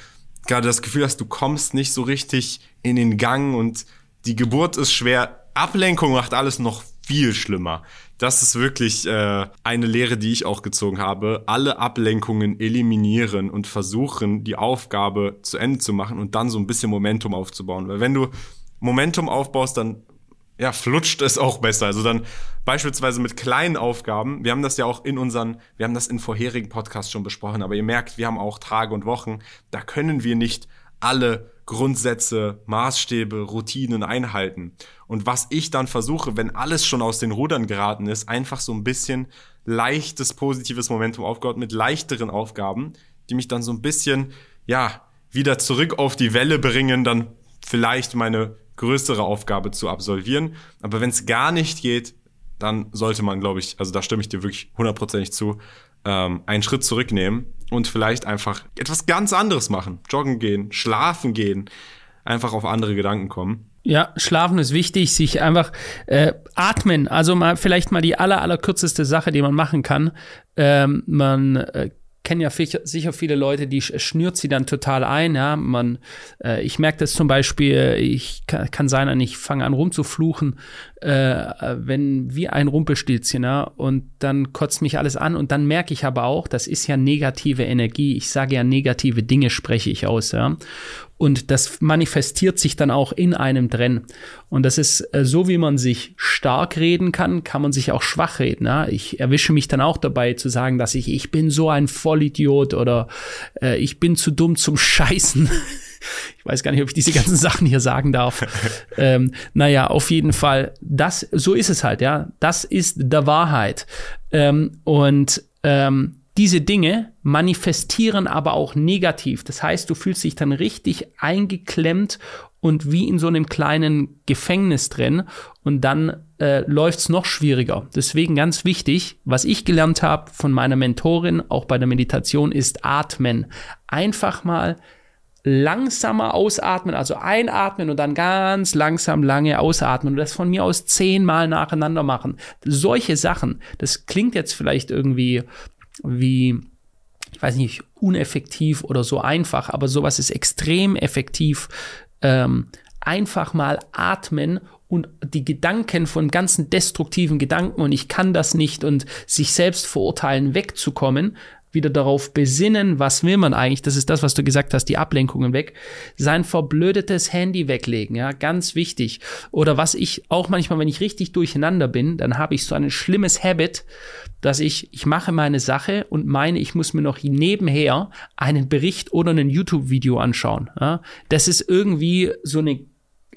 gerade 0.45 0.67
das 0.67 0.81
Gefühl 0.81 1.03
hast, 1.03 1.17
du 1.17 1.25
kommst 1.25 1.73
nicht 1.73 1.93
so 1.93 2.01
richtig 2.03 2.61
in 2.81 2.95
den 2.95 3.17
Gang 3.17 3.55
und 3.55 3.85
die 4.25 4.35
Geburt 4.35 4.77
ist 4.77 4.93
schwer. 4.93 5.45
Ablenkung 5.53 6.13
macht 6.13 6.33
alles 6.33 6.59
noch 6.59 6.83
viel 7.05 7.33
schlimmer. 7.33 7.83
Das 8.17 8.41
ist 8.41 8.55
wirklich 8.55 9.05
äh, 9.05 9.45
eine 9.63 9.85
Lehre, 9.85 10.17
die 10.17 10.31
ich 10.31 10.45
auch 10.45 10.61
gezogen 10.61 10.99
habe. 10.99 11.43
Alle 11.45 11.77
Ablenkungen 11.77 12.59
eliminieren 12.59 13.49
und 13.49 13.67
versuchen, 13.67 14.43
die 14.43 14.55
Aufgabe 14.55 15.39
zu 15.41 15.57
Ende 15.57 15.79
zu 15.79 15.91
machen 15.91 16.19
und 16.19 16.33
dann 16.35 16.49
so 16.49 16.57
ein 16.57 16.67
bisschen 16.67 16.89
Momentum 16.89 17.33
aufzubauen. 17.33 17.89
Weil 17.89 17.99
wenn 17.99 18.13
du 18.13 18.29
Momentum 18.79 19.27
aufbaust, 19.27 19.77
dann 19.77 20.03
ja, 20.57 20.71
flutscht 20.71 21.21
es 21.21 21.37
auch 21.37 21.57
besser. 21.57 21.87
Also 21.87 22.03
dann 22.03 22.25
beispielsweise 22.65 23.19
mit 23.21 23.35
kleinen 23.35 23.77
Aufgaben. 23.77 24.43
Wir 24.43 24.51
haben 24.51 24.61
das 24.61 24.77
ja 24.77 24.85
auch 24.85 25.03
in 25.05 25.17
unseren, 25.17 25.59
wir 25.77 25.85
haben 25.85 25.93
das 25.93 26.07
in 26.07 26.19
vorherigen 26.19 26.69
Podcasts 26.69 27.11
schon 27.11 27.23
besprochen, 27.23 27.63
aber 27.63 27.75
ihr 27.75 27.83
merkt, 27.83 28.17
wir 28.17 28.27
haben 28.27 28.37
auch 28.37 28.59
Tage 28.59 28.93
und 28.93 29.05
Wochen. 29.05 29.39
Da 29.71 29.81
können 29.81 30.23
wir 30.23 30.35
nicht 30.35 30.67
alle 30.99 31.51
Grundsätze, 31.65 32.61
Maßstäbe, 32.65 33.41
Routinen 33.41 34.03
einhalten. 34.03 34.73
Und 35.07 35.25
was 35.25 35.47
ich 35.49 35.71
dann 35.71 35.87
versuche, 35.87 36.37
wenn 36.37 36.55
alles 36.55 36.85
schon 36.85 37.01
aus 37.01 37.19
den 37.19 37.31
Rudern 37.31 37.67
geraten 37.67 38.07
ist, 38.07 38.27
einfach 38.29 38.59
so 38.59 38.73
ein 38.73 38.83
bisschen 38.83 39.27
leichtes, 39.65 40.33
positives 40.33 40.89
Momentum 40.89 41.25
aufgebaut 41.25 41.57
mit 41.57 41.71
leichteren 41.71 42.29
Aufgaben, 42.29 42.93
die 43.29 43.35
mich 43.35 43.47
dann 43.47 43.63
so 43.63 43.71
ein 43.71 43.81
bisschen, 43.81 44.33
ja, 44.65 45.01
wieder 45.31 45.57
zurück 45.57 45.99
auf 45.99 46.15
die 46.15 46.33
Welle 46.33 46.59
bringen, 46.59 47.03
dann 47.03 47.27
vielleicht 47.65 48.13
meine 48.13 48.57
größere 48.75 49.21
Aufgabe 49.21 49.71
zu 49.71 49.89
absolvieren. 49.89 50.55
Aber 50.81 51.01
wenn 51.01 51.09
es 51.09 51.25
gar 51.25 51.51
nicht 51.51 51.81
geht, 51.81 52.15
dann 52.59 52.87
sollte 52.91 53.23
man, 53.23 53.39
glaube 53.39 53.59
ich, 53.59 53.75
also 53.79 53.91
da 53.91 54.01
stimme 54.01 54.21
ich 54.21 54.29
dir 54.29 54.43
wirklich 54.43 54.71
hundertprozentig 54.77 55.33
zu, 55.33 55.59
ähm, 56.05 56.41
einen 56.45 56.63
Schritt 56.63 56.83
zurücknehmen 56.83 57.45
und 57.71 57.87
vielleicht 57.87 58.25
einfach 58.25 58.63
etwas 58.77 59.05
ganz 59.05 59.33
anderes 59.33 59.69
machen. 59.69 59.99
Joggen 60.09 60.39
gehen, 60.39 60.71
schlafen 60.71 61.33
gehen, 61.33 61.69
einfach 62.23 62.53
auf 62.53 62.65
andere 62.65 62.95
Gedanken 62.95 63.29
kommen. 63.29 63.69
Ja, 63.83 64.13
schlafen 64.15 64.59
ist 64.59 64.71
wichtig, 64.71 65.13
sich 65.13 65.41
einfach 65.41 65.73
äh, 66.07 66.33
atmen. 66.55 67.09
Also 67.09 67.35
mal 67.35 67.57
vielleicht 67.57 67.91
mal 67.91 68.01
die 68.01 68.17
aller, 68.17 68.41
aller 68.41 68.57
kürzeste 68.57 69.03
Sache, 69.03 69.31
die 69.31 69.41
man 69.41 69.53
machen 69.53 69.83
kann. 69.83 70.11
Ähm, 70.55 71.03
man 71.05 71.57
äh, 71.57 71.89
kennen 72.23 72.39
ja 72.39 72.49
sicher 72.49 73.11
viele 73.11 73.35
Leute, 73.35 73.67
die 73.67 73.81
schnürt 73.81 74.37
sie 74.37 74.47
dann 74.47 74.65
total 74.65 75.03
ein. 75.03 75.35
Ja, 75.35 75.57
man, 75.57 75.97
äh, 76.43 76.63
ich 76.63 76.79
merke 76.79 76.99
das 76.99 77.13
zum 77.13 77.27
Beispiel, 77.27 77.97
ich 77.99 78.43
kann, 78.47 78.71
kann 78.71 78.87
sein, 78.87 79.19
ich 79.19 79.37
fange 79.37 79.65
an 79.65 79.73
rumzufluchen, 79.73 80.57
äh, 81.01 81.45
wenn 81.75 82.33
wie 82.33 82.47
ein 82.47 82.69
Rumpelstilzchen, 82.69 83.43
ja, 83.43 83.63
und 83.63 84.09
dann 84.19 84.53
kotzt 84.53 84.81
mich 84.81 84.97
alles 84.97 85.17
an 85.17 85.35
und 85.35 85.51
dann 85.51 85.65
merke 85.65 85.93
ich 85.93 86.05
aber 86.05 86.23
auch, 86.23 86.47
das 86.47 86.67
ist 86.67 86.87
ja 86.87 86.95
negative 86.95 87.63
Energie. 87.63 88.15
Ich 88.15 88.29
sage 88.29 88.55
ja 88.55 88.63
negative 88.63 89.23
Dinge 89.23 89.49
spreche 89.49 89.89
ich 89.89 90.07
aus, 90.07 90.31
ja. 90.31 90.55
Und 91.23 91.51
das 91.51 91.79
manifestiert 91.79 92.59
sich 92.59 92.75
dann 92.75 92.91
auch 92.91 93.13
in 93.13 93.33
einem 93.33 93.69
drin. 93.69 94.01
Und 94.49 94.63
das 94.63 94.77
ist 94.77 95.07
äh, 95.13 95.23
so, 95.23 95.47
wie 95.47 95.57
man 95.57 95.77
sich 95.77 96.15
stark 96.17 96.75
reden 96.75 97.13
kann, 97.13 97.45
kann 97.45 97.61
man 97.61 97.71
sich 97.71 97.93
auch 97.93 98.01
schwach 98.01 98.39
reden. 98.39 98.65
Ja? 98.65 98.89
Ich 98.89 99.21
erwische 99.21 99.53
mich 99.53 99.69
dann 99.69 99.79
auch 99.79 99.95
dabei 99.95 100.33
zu 100.33 100.49
sagen, 100.49 100.77
dass 100.77 100.95
ich, 100.95 101.09
ich 101.09 101.31
bin 101.31 101.49
so 101.49 101.69
ein 101.69 101.87
Vollidiot 101.87 102.73
oder 102.73 103.07
äh, 103.61 103.77
ich 103.77 104.01
bin 104.01 104.17
zu 104.17 104.31
dumm 104.31 104.57
zum 104.57 104.75
Scheißen. 104.75 105.49
ich 106.37 106.45
weiß 106.45 106.61
gar 106.61 106.71
nicht, 106.71 106.81
ob 106.81 106.89
ich 106.89 106.93
diese 106.93 107.13
ganzen 107.13 107.37
Sachen 107.37 107.67
hier 107.67 107.79
sagen 107.79 108.11
darf. 108.11 108.45
ähm, 108.97 109.31
naja, 109.53 109.87
auf 109.87 110.11
jeden 110.11 110.33
Fall, 110.33 110.73
das, 110.81 111.25
so 111.31 111.53
ist 111.53 111.69
es 111.69 111.85
halt, 111.85 112.01
ja. 112.01 112.33
Das 112.41 112.65
ist 112.65 112.97
der 112.99 113.25
Wahrheit. 113.27 113.87
Ähm, 114.29 114.81
und 114.83 115.41
ähm, 115.63 116.22
diese 116.37 116.61
Dinge 116.61 117.13
manifestieren 117.21 118.27
aber 118.27 118.53
auch 118.53 118.75
negativ. 118.75 119.43
Das 119.43 119.61
heißt, 119.61 119.89
du 119.89 119.95
fühlst 119.95 120.23
dich 120.23 120.35
dann 120.35 120.51
richtig 120.51 121.07
eingeklemmt 121.19 122.17
und 122.59 122.91
wie 122.91 123.07
in 123.07 123.19
so 123.19 123.27
einem 123.27 123.45
kleinen 123.45 124.21
Gefängnis 124.25 124.89
drin 124.89 125.23
und 125.63 125.81
dann 125.81 126.23
äh, 126.39 126.61
läuft 126.65 126.99
es 126.99 127.09
noch 127.09 127.25
schwieriger. 127.25 127.87
Deswegen 127.95 128.35
ganz 128.35 128.65
wichtig, 128.65 129.19
was 129.25 129.45
ich 129.45 129.65
gelernt 129.65 130.01
habe 130.01 130.31
von 130.31 130.51
meiner 130.51 130.75
Mentorin, 130.75 131.43
auch 131.49 131.65
bei 131.65 131.77
der 131.77 131.87
Meditation, 131.87 132.51
ist 132.51 132.85
atmen. 132.85 133.47
Einfach 133.85 134.43
mal 134.43 134.77
langsamer 135.43 136.33
ausatmen, 136.33 136.95
also 136.95 137.15
einatmen 137.15 137.89
und 137.89 137.97
dann 137.97 138.13
ganz 138.13 138.75
langsam 138.75 139.23
lange 139.23 139.59
ausatmen 139.59 140.13
und 140.13 140.17
das 140.17 140.33
von 140.33 140.49
mir 140.49 140.63
aus 140.63 140.85
zehnmal 140.85 141.49
nacheinander 141.49 142.03
machen. 142.03 142.37
Solche 142.63 143.17
Sachen, 143.17 143.61
das 143.77 144.05
klingt 144.05 144.35
jetzt 144.35 144.53
vielleicht 144.53 144.89
irgendwie 144.89 145.43
wie, 146.03 146.59
ich 147.31 147.41
weiß 147.41 147.55
nicht, 147.55 147.83
uneffektiv 147.95 148.83
oder 148.83 149.03
so 149.03 149.19
einfach, 149.19 149.69
aber 149.69 149.87
sowas 149.87 150.19
ist 150.19 150.31
extrem 150.31 150.95
effektiv. 150.95 151.69
Ähm, 152.21 152.67
einfach 153.01 153.53
mal 153.53 153.79
atmen 153.91 154.61
und 154.87 155.09
die 155.23 155.43
Gedanken 155.43 156.07
von 156.07 156.29
ganzen 156.29 156.69
destruktiven 156.69 157.39
Gedanken 157.39 157.81
und 157.81 157.91
ich 157.91 158.07
kann 158.07 158.33
das 158.33 158.53
nicht 158.53 158.83
und 158.83 159.05
sich 159.27 159.51
selbst 159.51 159.87
verurteilen 159.87 160.53
wegzukommen, 160.53 161.35
wieder 161.73 161.89
darauf 161.89 162.33
besinnen, 162.33 162.99
was 162.99 163.23
will 163.23 163.37
man 163.37 163.53
eigentlich, 163.53 163.81
das 163.81 163.95
ist 163.95 164.09
das, 164.09 164.23
was 164.23 164.33
du 164.33 164.43
gesagt 164.43 164.73
hast, 164.73 164.85
die 164.85 164.97
Ablenkungen 164.97 165.53
weg, 165.53 165.73
sein 166.15 166.43
verblödetes 166.43 167.33
Handy 167.33 167.67
weglegen, 167.67 168.15
ja, 168.15 168.31
ganz 168.31 168.75
wichtig. 168.75 169.19
Oder 169.51 169.77
was 169.77 169.95
ich 169.95 170.23
auch 170.29 170.49
manchmal, 170.49 170.79
wenn 170.79 170.87
ich 170.87 171.01
richtig 171.01 171.31
durcheinander 171.31 171.87
bin, 171.87 172.17
dann 172.17 172.37
habe 172.37 172.55
ich 172.55 172.65
so 172.65 172.75
ein 172.75 172.89
schlimmes 172.89 173.43
Habit, 173.43 173.85
dass 174.41 174.59
ich, 174.59 174.93
ich 174.93 175.05
mache 175.05 175.31
meine 175.31 175.59
Sache 175.59 176.05
und 176.09 176.27
meine, 176.27 176.59
ich 176.59 176.75
muss 176.75 176.93
mir 176.93 177.01
noch 177.01 177.23
nebenher 177.23 178.09
einen 178.35 178.67
Bericht 178.67 179.13
oder 179.13 179.31
ein 179.31 179.49
YouTube-Video 179.49 180.17
anschauen. 180.17 180.69
Ja. 180.79 181.01
Das 181.29 181.47
ist 181.47 181.61
irgendwie 181.61 182.31
so 182.43 182.59
eine 182.59 182.85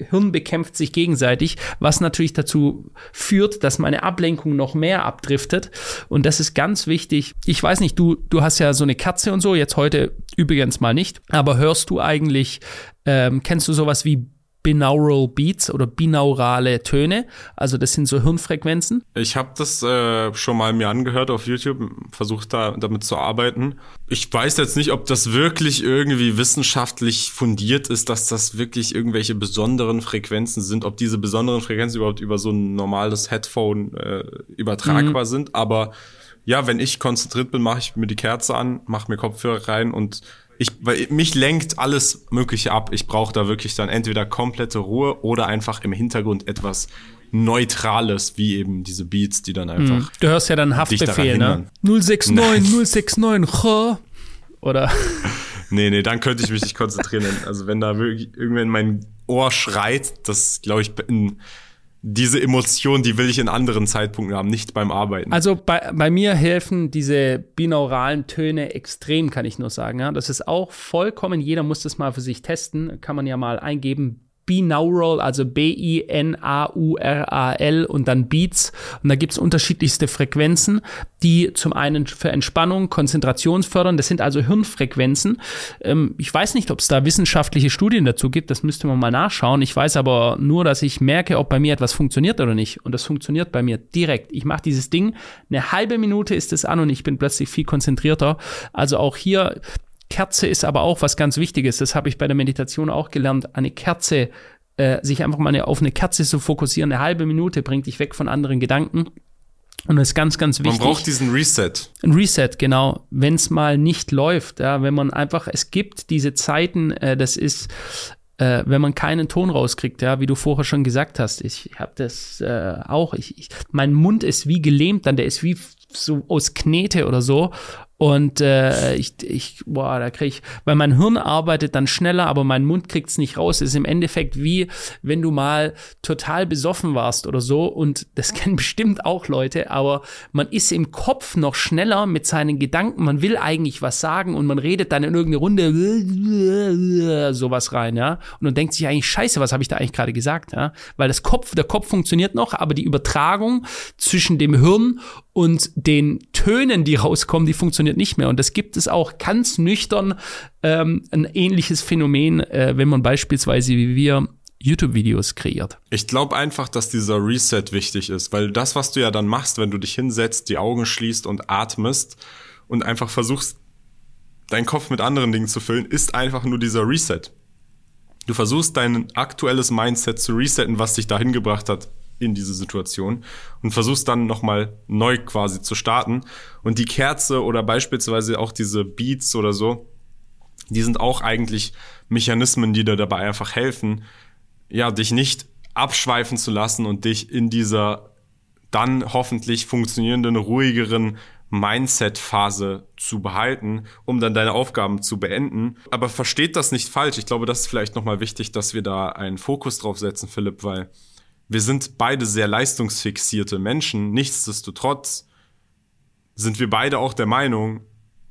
Hirn 0.09 0.31
bekämpft 0.31 0.75
sich 0.75 0.91
gegenseitig, 0.91 1.57
was 1.79 1.99
natürlich 1.99 2.33
dazu 2.33 2.91
führt, 3.11 3.63
dass 3.63 3.79
meine 3.79 4.03
Ablenkung 4.03 4.55
noch 4.55 4.73
mehr 4.73 5.05
abdriftet. 5.05 5.71
Und 6.09 6.25
das 6.25 6.39
ist 6.39 6.53
ganz 6.53 6.87
wichtig. 6.87 7.33
Ich 7.45 7.61
weiß 7.61 7.79
nicht, 7.79 7.97
du, 7.97 8.15
du 8.29 8.41
hast 8.41 8.59
ja 8.59 8.73
so 8.73 8.83
eine 8.83 8.95
Katze 8.95 9.33
und 9.33 9.41
so, 9.41 9.55
jetzt 9.55 9.77
heute 9.77 10.13
übrigens 10.35 10.79
mal 10.79 10.93
nicht. 10.93 11.21
Aber 11.29 11.57
hörst 11.57 11.89
du 11.89 11.99
eigentlich, 11.99 12.59
ähm, 13.05 13.43
kennst 13.43 13.67
du 13.67 13.73
sowas 13.73 14.05
wie 14.05 14.27
Binaural 14.63 15.27
Beats 15.29 15.71
oder 15.71 15.87
binaurale 15.87 16.83
Töne. 16.83 17.25
Also 17.55 17.77
das 17.77 17.93
sind 17.93 18.07
so 18.07 18.21
Hirnfrequenzen. 18.21 19.03
Ich 19.15 19.35
habe 19.35 19.51
das 19.57 19.81
äh, 19.81 20.33
schon 20.33 20.57
mal 20.57 20.73
mir 20.73 20.89
angehört 20.89 21.31
auf 21.31 21.47
YouTube, 21.47 21.89
versucht 22.11 22.53
da 22.53 22.71
damit 22.71 23.03
zu 23.03 23.17
arbeiten. 23.17 23.75
Ich 24.07 24.31
weiß 24.31 24.57
jetzt 24.57 24.75
nicht, 24.75 24.91
ob 24.91 25.05
das 25.05 25.31
wirklich 25.31 25.83
irgendwie 25.83 26.37
wissenschaftlich 26.37 27.31
fundiert 27.31 27.87
ist, 27.87 28.09
dass 28.09 28.27
das 28.27 28.57
wirklich 28.57 28.93
irgendwelche 28.93 29.35
besonderen 29.35 30.01
Frequenzen 30.01 30.61
sind, 30.61 30.85
ob 30.85 30.97
diese 30.97 31.17
besonderen 31.17 31.61
Frequenzen 31.61 31.97
überhaupt 31.97 32.19
über 32.19 32.37
so 32.37 32.51
ein 32.51 32.75
normales 32.75 33.31
Headphone 33.31 33.93
äh, 33.95 34.23
übertragbar 34.57 35.23
mhm. 35.23 35.29
sind. 35.29 35.55
Aber 35.55 35.91
ja, 36.47 36.65
wenn 36.65 36.79
ich 36.79 36.99
konzentriert 36.99 37.51
bin, 37.51 37.61
mache 37.61 37.79
ich 37.79 37.95
mir 37.97 38.07
die 38.07 38.15
Kerze 38.15 38.55
an, 38.55 38.79
mache 38.85 39.11
mir 39.11 39.17
Kopfhörer 39.17 39.67
rein 39.67 39.91
und 39.91 40.21
ich, 40.57 40.71
weil 40.81 41.07
mich 41.09 41.35
lenkt 41.35 41.79
alles 41.79 42.25
Mögliche 42.31 42.71
ab. 42.71 42.89
Ich 42.91 43.07
brauche 43.07 43.33
da 43.33 43.47
wirklich 43.47 43.75
dann 43.75 43.89
entweder 43.89 44.25
komplette 44.25 44.79
Ruhe 44.79 45.23
oder 45.23 45.47
einfach 45.47 45.83
im 45.83 45.91
Hintergrund 45.91 46.47
etwas 46.47 46.87
Neutrales, 47.31 48.37
wie 48.37 48.55
eben 48.55 48.83
diese 48.83 49.05
Beats, 49.05 49.41
die 49.41 49.53
dann 49.53 49.69
einfach. 49.69 49.99
Mhm. 49.99 50.07
Du 50.19 50.27
hörst 50.27 50.49
ja 50.49 50.55
dann 50.55 50.77
Haftbefehl, 50.77 51.37
ne? 51.37 51.67
069, 51.81 52.71
069, 52.71 53.49
oder? 54.61 54.91
nee, 55.69 55.89
nee, 55.89 56.01
dann 56.01 56.19
könnte 56.19 56.43
ich 56.43 56.49
mich 56.49 56.61
nicht 56.61 56.75
konzentrieren. 56.75 57.25
Also 57.45 57.67
wenn 57.67 57.81
da 57.81 57.97
wirklich 57.97 58.29
irgendwann 58.35 58.69
mein 58.69 59.05
Ohr 59.27 59.51
schreit, 59.51 60.27
das 60.27 60.61
glaube 60.61 60.81
ich 60.81 60.93
in 61.07 61.41
diese 62.01 62.41
Emotion, 62.41 63.03
die 63.03 63.17
will 63.17 63.29
ich 63.29 63.39
in 63.39 63.49
anderen 63.49 63.87
Zeitpunkten 63.87 64.35
haben, 64.35 64.49
nicht 64.49 64.73
beim 64.73 64.91
Arbeiten. 64.91 65.31
Also 65.33 65.55
bei, 65.55 65.91
bei 65.93 66.09
mir 66.09 66.35
helfen 66.35 66.91
diese 66.91 67.39
binauralen 67.39 68.27
Töne 68.27 68.75
extrem, 68.75 69.29
kann 69.29 69.45
ich 69.45 69.59
nur 69.59 69.69
sagen. 69.69 69.99
Ja? 69.99 70.11
Das 70.11 70.29
ist 70.29 70.47
auch 70.47 70.71
vollkommen, 70.71 71.41
jeder 71.41 71.63
muss 71.63 71.81
das 71.81 71.97
mal 71.97 72.13
für 72.13 72.21
sich 72.21 72.41
testen, 72.41 73.01
kann 73.01 73.15
man 73.15 73.25
ja 73.27 73.37
mal 73.37 73.59
eingeben, 73.59 74.26
Binaural, 74.47 75.21
also 75.21 75.45
B-I-N-A-U-R-A-L 75.45 76.35
und 77.85 78.07
dann 78.07 78.27
Beats. 78.29 78.71
Und 79.03 79.09
da 79.09 79.15
gibt's 79.15 79.37
unterschiedlichste 79.37 80.07
Frequenzen, 80.07 80.81
die 81.21 81.51
zum 81.53 81.73
einen 81.73 82.07
für 82.07 82.29
Entspannung, 82.29 82.89
Konzentration 82.89 83.61
fördern. 83.61 83.97
Das 83.97 84.07
sind 84.07 84.21
also 84.21 84.41
Hirnfrequenzen. 84.41 85.41
Ähm, 85.81 86.15
ich 86.17 86.33
weiß 86.33 86.55
nicht, 86.55 86.71
ob 86.71 86.79
es 86.79 86.87
da 86.87 87.05
wissenschaftliche 87.05 87.69
Studien 87.69 88.05
dazu 88.05 88.31
gibt. 88.31 88.49
Das 88.49 88.63
müsste 88.63 88.87
man 88.87 88.97
mal 88.97 89.11
nachschauen. 89.11 89.61
Ich 89.61 89.75
weiß 89.75 89.97
aber 89.97 90.37
nur, 90.39 90.63
dass 90.63 90.81
ich 90.81 91.01
merke, 91.01 91.37
ob 91.37 91.49
bei 91.49 91.59
mir 91.59 91.73
etwas 91.73 91.93
funktioniert 91.93 92.39
oder 92.39 92.55
nicht. 92.55 92.83
Und 92.85 92.93
das 92.93 93.03
funktioniert 93.03 93.51
bei 93.51 93.61
mir 93.61 93.77
direkt. 93.77 94.31
Ich 94.31 94.45
mache 94.45 94.61
dieses 94.63 94.89
Ding, 94.89 95.13
eine 95.49 95.73
halbe 95.73 95.97
Minute 95.97 96.33
ist 96.33 96.53
es 96.53 96.63
an 96.63 96.79
und 96.79 96.89
ich 96.89 97.03
bin 97.03 97.17
plötzlich 97.17 97.49
viel 97.49 97.65
konzentrierter. 97.65 98.37
Also 98.71 98.97
auch 98.97 99.17
hier 99.17 99.59
Kerze 100.09 100.47
ist 100.47 100.65
aber 100.65 100.81
auch 100.81 101.01
was 101.01 101.17
ganz 101.17 101.37
Wichtiges. 101.37 101.77
Das 101.77 101.95
habe 101.95 102.09
ich 102.09 102.17
bei 102.17 102.27
der 102.27 102.35
Meditation 102.35 102.89
auch 102.89 103.11
gelernt. 103.11 103.55
Eine 103.55 103.71
Kerze, 103.71 104.29
äh, 104.77 104.99
sich 105.03 105.23
einfach 105.23 105.39
mal 105.39 105.59
auf 105.61 105.79
eine 105.79 105.91
Kerze 105.91 106.23
zu 106.23 106.39
fokussieren, 106.39 106.91
eine 106.91 107.01
halbe 107.01 107.25
Minute 107.25 107.63
bringt 107.63 107.87
dich 107.87 107.99
weg 107.99 108.15
von 108.15 108.27
anderen 108.27 108.59
Gedanken. 108.59 109.07
Und 109.87 109.95
das 109.95 110.09
ist 110.09 110.15
ganz, 110.15 110.37
ganz 110.37 110.59
wichtig. 110.59 110.79
Man 110.79 110.87
braucht 110.89 111.07
diesen 111.07 111.31
Reset. 111.31 111.71
Ein 112.03 112.11
Reset, 112.11 112.49
genau. 112.57 113.05
Wenn 113.09 113.35
es 113.35 113.49
mal 113.49 113.77
nicht 113.77 114.11
läuft, 114.11 114.59
ja, 114.59 114.81
wenn 114.81 114.93
man 114.93 115.11
einfach, 115.11 115.47
es 115.51 115.71
gibt 115.71 116.09
diese 116.09 116.33
Zeiten, 116.33 116.91
äh, 116.91 117.15
das 117.15 117.37
ist, 117.37 117.69
äh, 118.37 118.63
wenn 118.65 118.81
man 118.81 118.95
keinen 118.95 119.29
Ton 119.29 119.49
rauskriegt, 119.49 120.01
ja, 120.01 120.19
wie 120.19 120.25
du 120.25 120.35
vorher 120.35 120.65
schon 120.65 120.83
gesagt 120.83 121.19
hast. 121.19 121.41
Ich 121.41 121.71
habe 121.77 121.93
das 121.95 122.41
äh, 122.41 122.79
auch. 122.85 123.13
Ich, 123.13 123.37
ich, 123.37 123.49
mein 123.71 123.93
Mund 123.93 124.23
ist 124.23 124.47
wie 124.47 124.61
gelähmt, 124.61 125.05
dann 125.05 125.15
der 125.15 125.25
ist 125.25 125.41
wie 125.41 125.57
so 125.89 126.25
aus 126.27 126.53
Knete 126.53 127.07
oder 127.07 127.21
so. 127.21 127.51
Und 127.97 128.41
äh, 128.41 128.95
ich, 128.95 129.15
ich, 129.23 129.63
boah, 129.65 129.99
da 129.99 130.11
krieg 130.11 130.27
ich, 130.27 130.41
weil 130.65 130.75
mein 130.75 130.97
Hirn 130.97 131.17
arbeitet 131.17 131.73
dann 131.73 131.87
schneller, 131.87 132.27
aber 132.27 132.43
mein 132.43 132.63
Mund 132.63 132.89
kriegt's 132.89 133.17
nicht 133.17 133.37
raus. 133.37 133.61
Es 133.61 133.69
ist 133.69 133.75
im 133.75 133.85
Endeffekt 133.85 134.37
wie, 134.37 134.67
wenn 135.01 135.23
du 135.23 135.31
mal 135.31 135.73
total 136.03 136.45
besoffen 136.45 136.93
warst 136.93 137.25
oder 137.25 137.41
so. 137.41 137.65
Und 137.65 138.05
das 138.13 138.33
kennen 138.35 138.55
bestimmt 138.55 139.03
auch 139.05 139.27
Leute, 139.27 139.71
aber 139.71 140.03
man 140.31 140.47
ist 140.47 140.71
im 140.71 140.91
Kopf 140.91 141.35
noch 141.35 141.55
schneller 141.55 142.05
mit 142.05 142.27
seinen 142.27 142.59
Gedanken. 142.59 143.03
Man 143.03 143.23
will 143.23 143.35
eigentlich 143.35 143.81
was 143.81 143.99
sagen 143.99 144.35
und 144.35 144.45
man 144.45 144.59
redet 144.59 144.91
dann 144.91 145.03
in 145.03 145.15
irgendeine 145.15 145.37
Runde 145.37 147.33
sowas 147.33 147.73
rein, 147.73 147.95
ja. 147.97 148.19
Und 148.33 148.41
man 148.41 148.53
denkt 148.53 148.75
sich 148.75 148.87
eigentlich, 148.87 149.07
scheiße, 149.07 149.39
was 149.39 149.51
habe 149.51 149.63
ich 149.63 149.69
da 149.69 149.77
eigentlich 149.77 149.93
gerade 149.93 150.13
gesagt, 150.13 150.51
ja? 150.51 150.71
Weil 150.97 151.07
das 151.07 151.23
Kopf, 151.23 151.55
der 151.55 151.63
Kopf 151.63 151.87
funktioniert 151.87 152.35
noch, 152.35 152.53
aber 152.53 152.75
die 152.75 152.83
Übertragung 152.83 153.65
zwischen 153.97 154.37
dem 154.37 154.53
Hirn 154.53 154.99
und 155.37 155.69
den 155.75 156.17
Tönen, 156.33 156.83
die 156.83 156.95
rauskommen, 156.95 157.45
die 157.45 157.53
funktioniert 157.53 157.95
nicht 157.95 158.17
mehr. 158.17 158.27
Und 158.27 158.39
das 158.39 158.53
gibt 158.53 158.75
es 158.75 158.87
auch 158.87 159.19
ganz 159.19 159.59
nüchtern 159.59 160.15
ähm, 160.63 161.03
ein 161.11 161.25
ähnliches 161.25 161.83
Phänomen, 161.83 162.39
äh, 162.39 162.73
wenn 162.75 162.87
man 162.87 163.03
beispielsweise 163.03 163.73
wie 163.73 163.95
wir 163.95 164.27
YouTube-Videos 164.57 165.35
kreiert. 165.35 165.77
Ich 165.91 166.07
glaube 166.07 166.35
einfach, 166.35 166.69
dass 166.69 166.89
dieser 166.89 167.23
Reset 167.23 167.65
wichtig 167.69 168.09
ist, 168.09 168.33
weil 168.33 168.51
das, 168.51 168.75
was 168.75 168.93
du 168.93 168.99
ja 168.99 169.11
dann 169.11 169.27
machst, 169.27 169.59
wenn 169.59 169.69
du 169.69 169.77
dich 169.77 169.93
hinsetzt, 169.93 170.49
die 170.49 170.57
Augen 170.57 170.87
schließt 170.87 171.27
und 171.27 171.51
atmest 171.51 172.17
und 172.67 172.83
einfach 172.83 173.11
versuchst, 173.11 173.59
deinen 174.49 174.65
Kopf 174.65 174.89
mit 174.89 175.01
anderen 175.01 175.31
Dingen 175.31 175.47
zu 175.47 175.59
füllen, 175.59 175.85
ist 175.85 176.15
einfach 176.15 176.45
nur 176.45 176.57
dieser 176.57 176.87
Reset. 176.87 177.21
Du 178.25 178.33
versuchst 178.33 178.75
dein 178.75 179.05
aktuelles 179.15 179.69
Mindset 179.69 180.17
zu 180.17 180.35
resetten, 180.35 180.79
was 180.79 180.95
dich 180.95 181.05
dahin 181.05 181.31
gebracht 181.31 181.69
hat, 181.69 181.89
in 182.19 182.33
diese 182.33 182.53
Situation 182.53 183.23
und 183.61 183.71
versuchst 183.71 184.07
dann 184.07 184.25
nochmal 184.25 184.77
neu 184.87 185.17
quasi 185.17 185.61
zu 185.61 185.75
starten. 185.75 186.21
Und 186.63 186.79
die 186.79 186.85
Kerze 186.85 187.43
oder 187.43 187.63
beispielsweise 187.63 188.39
auch 188.39 188.51
diese 188.51 188.83
Beats 188.85 189.35
oder 189.35 189.53
so, 189.53 189.87
die 190.69 190.81
sind 190.81 190.99
auch 190.99 191.21
eigentlich 191.21 191.73
Mechanismen, 192.09 192.73
die 192.73 192.83
dir 192.83 192.95
dabei 192.95 193.27
einfach 193.27 193.55
helfen, 193.55 194.03
ja, 194.69 194.91
dich 194.91 195.11
nicht 195.11 195.45
abschweifen 195.73 196.37
zu 196.37 196.51
lassen 196.51 196.85
und 196.85 197.05
dich 197.05 197.31
in 197.31 197.49
dieser 197.49 198.11
dann 198.71 199.13
hoffentlich 199.13 199.65
funktionierenden, 199.65 200.35
ruhigeren 200.35 201.17
Mindset-Phase 201.49 202.87
zu 202.97 203.21
behalten, 203.21 203.85
um 204.05 204.19
dann 204.19 204.33
deine 204.33 204.51
Aufgaben 204.51 205.01
zu 205.01 205.17
beenden. 205.19 205.77
Aber 205.91 206.09
versteht 206.09 206.55
das 206.55 206.71
nicht 206.71 206.89
falsch. 206.89 207.17
Ich 207.17 207.25
glaube, 207.25 207.45
das 207.45 207.61
ist 207.61 207.67
vielleicht 207.67 207.95
nochmal 207.95 208.19
wichtig, 208.19 208.51
dass 208.51 208.73
wir 208.73 208.81
da 208.81 209.09
einen 209.09 209.37
Fokus 209.37 209.77
drauf 209.77 209.97
setzen, 209.97 210.27
Philipp, 210.27 210.63
weil 210.63 210.89
wir 211.49 211.61
sind 211.61 211.97
beide 211.97 212.25
sehr 212.25 212.47
leistungsfixierte 212.47 213.59
Menschen. 213.59 214.11
Nichtsdestotrotz 214.11 215.27
sind 216.35 216.59
wir 216.59 216.69
beide 216.69 216.99
auch 216.99 217.13
der 217.13 217.25
Meinung, 217.25 217.81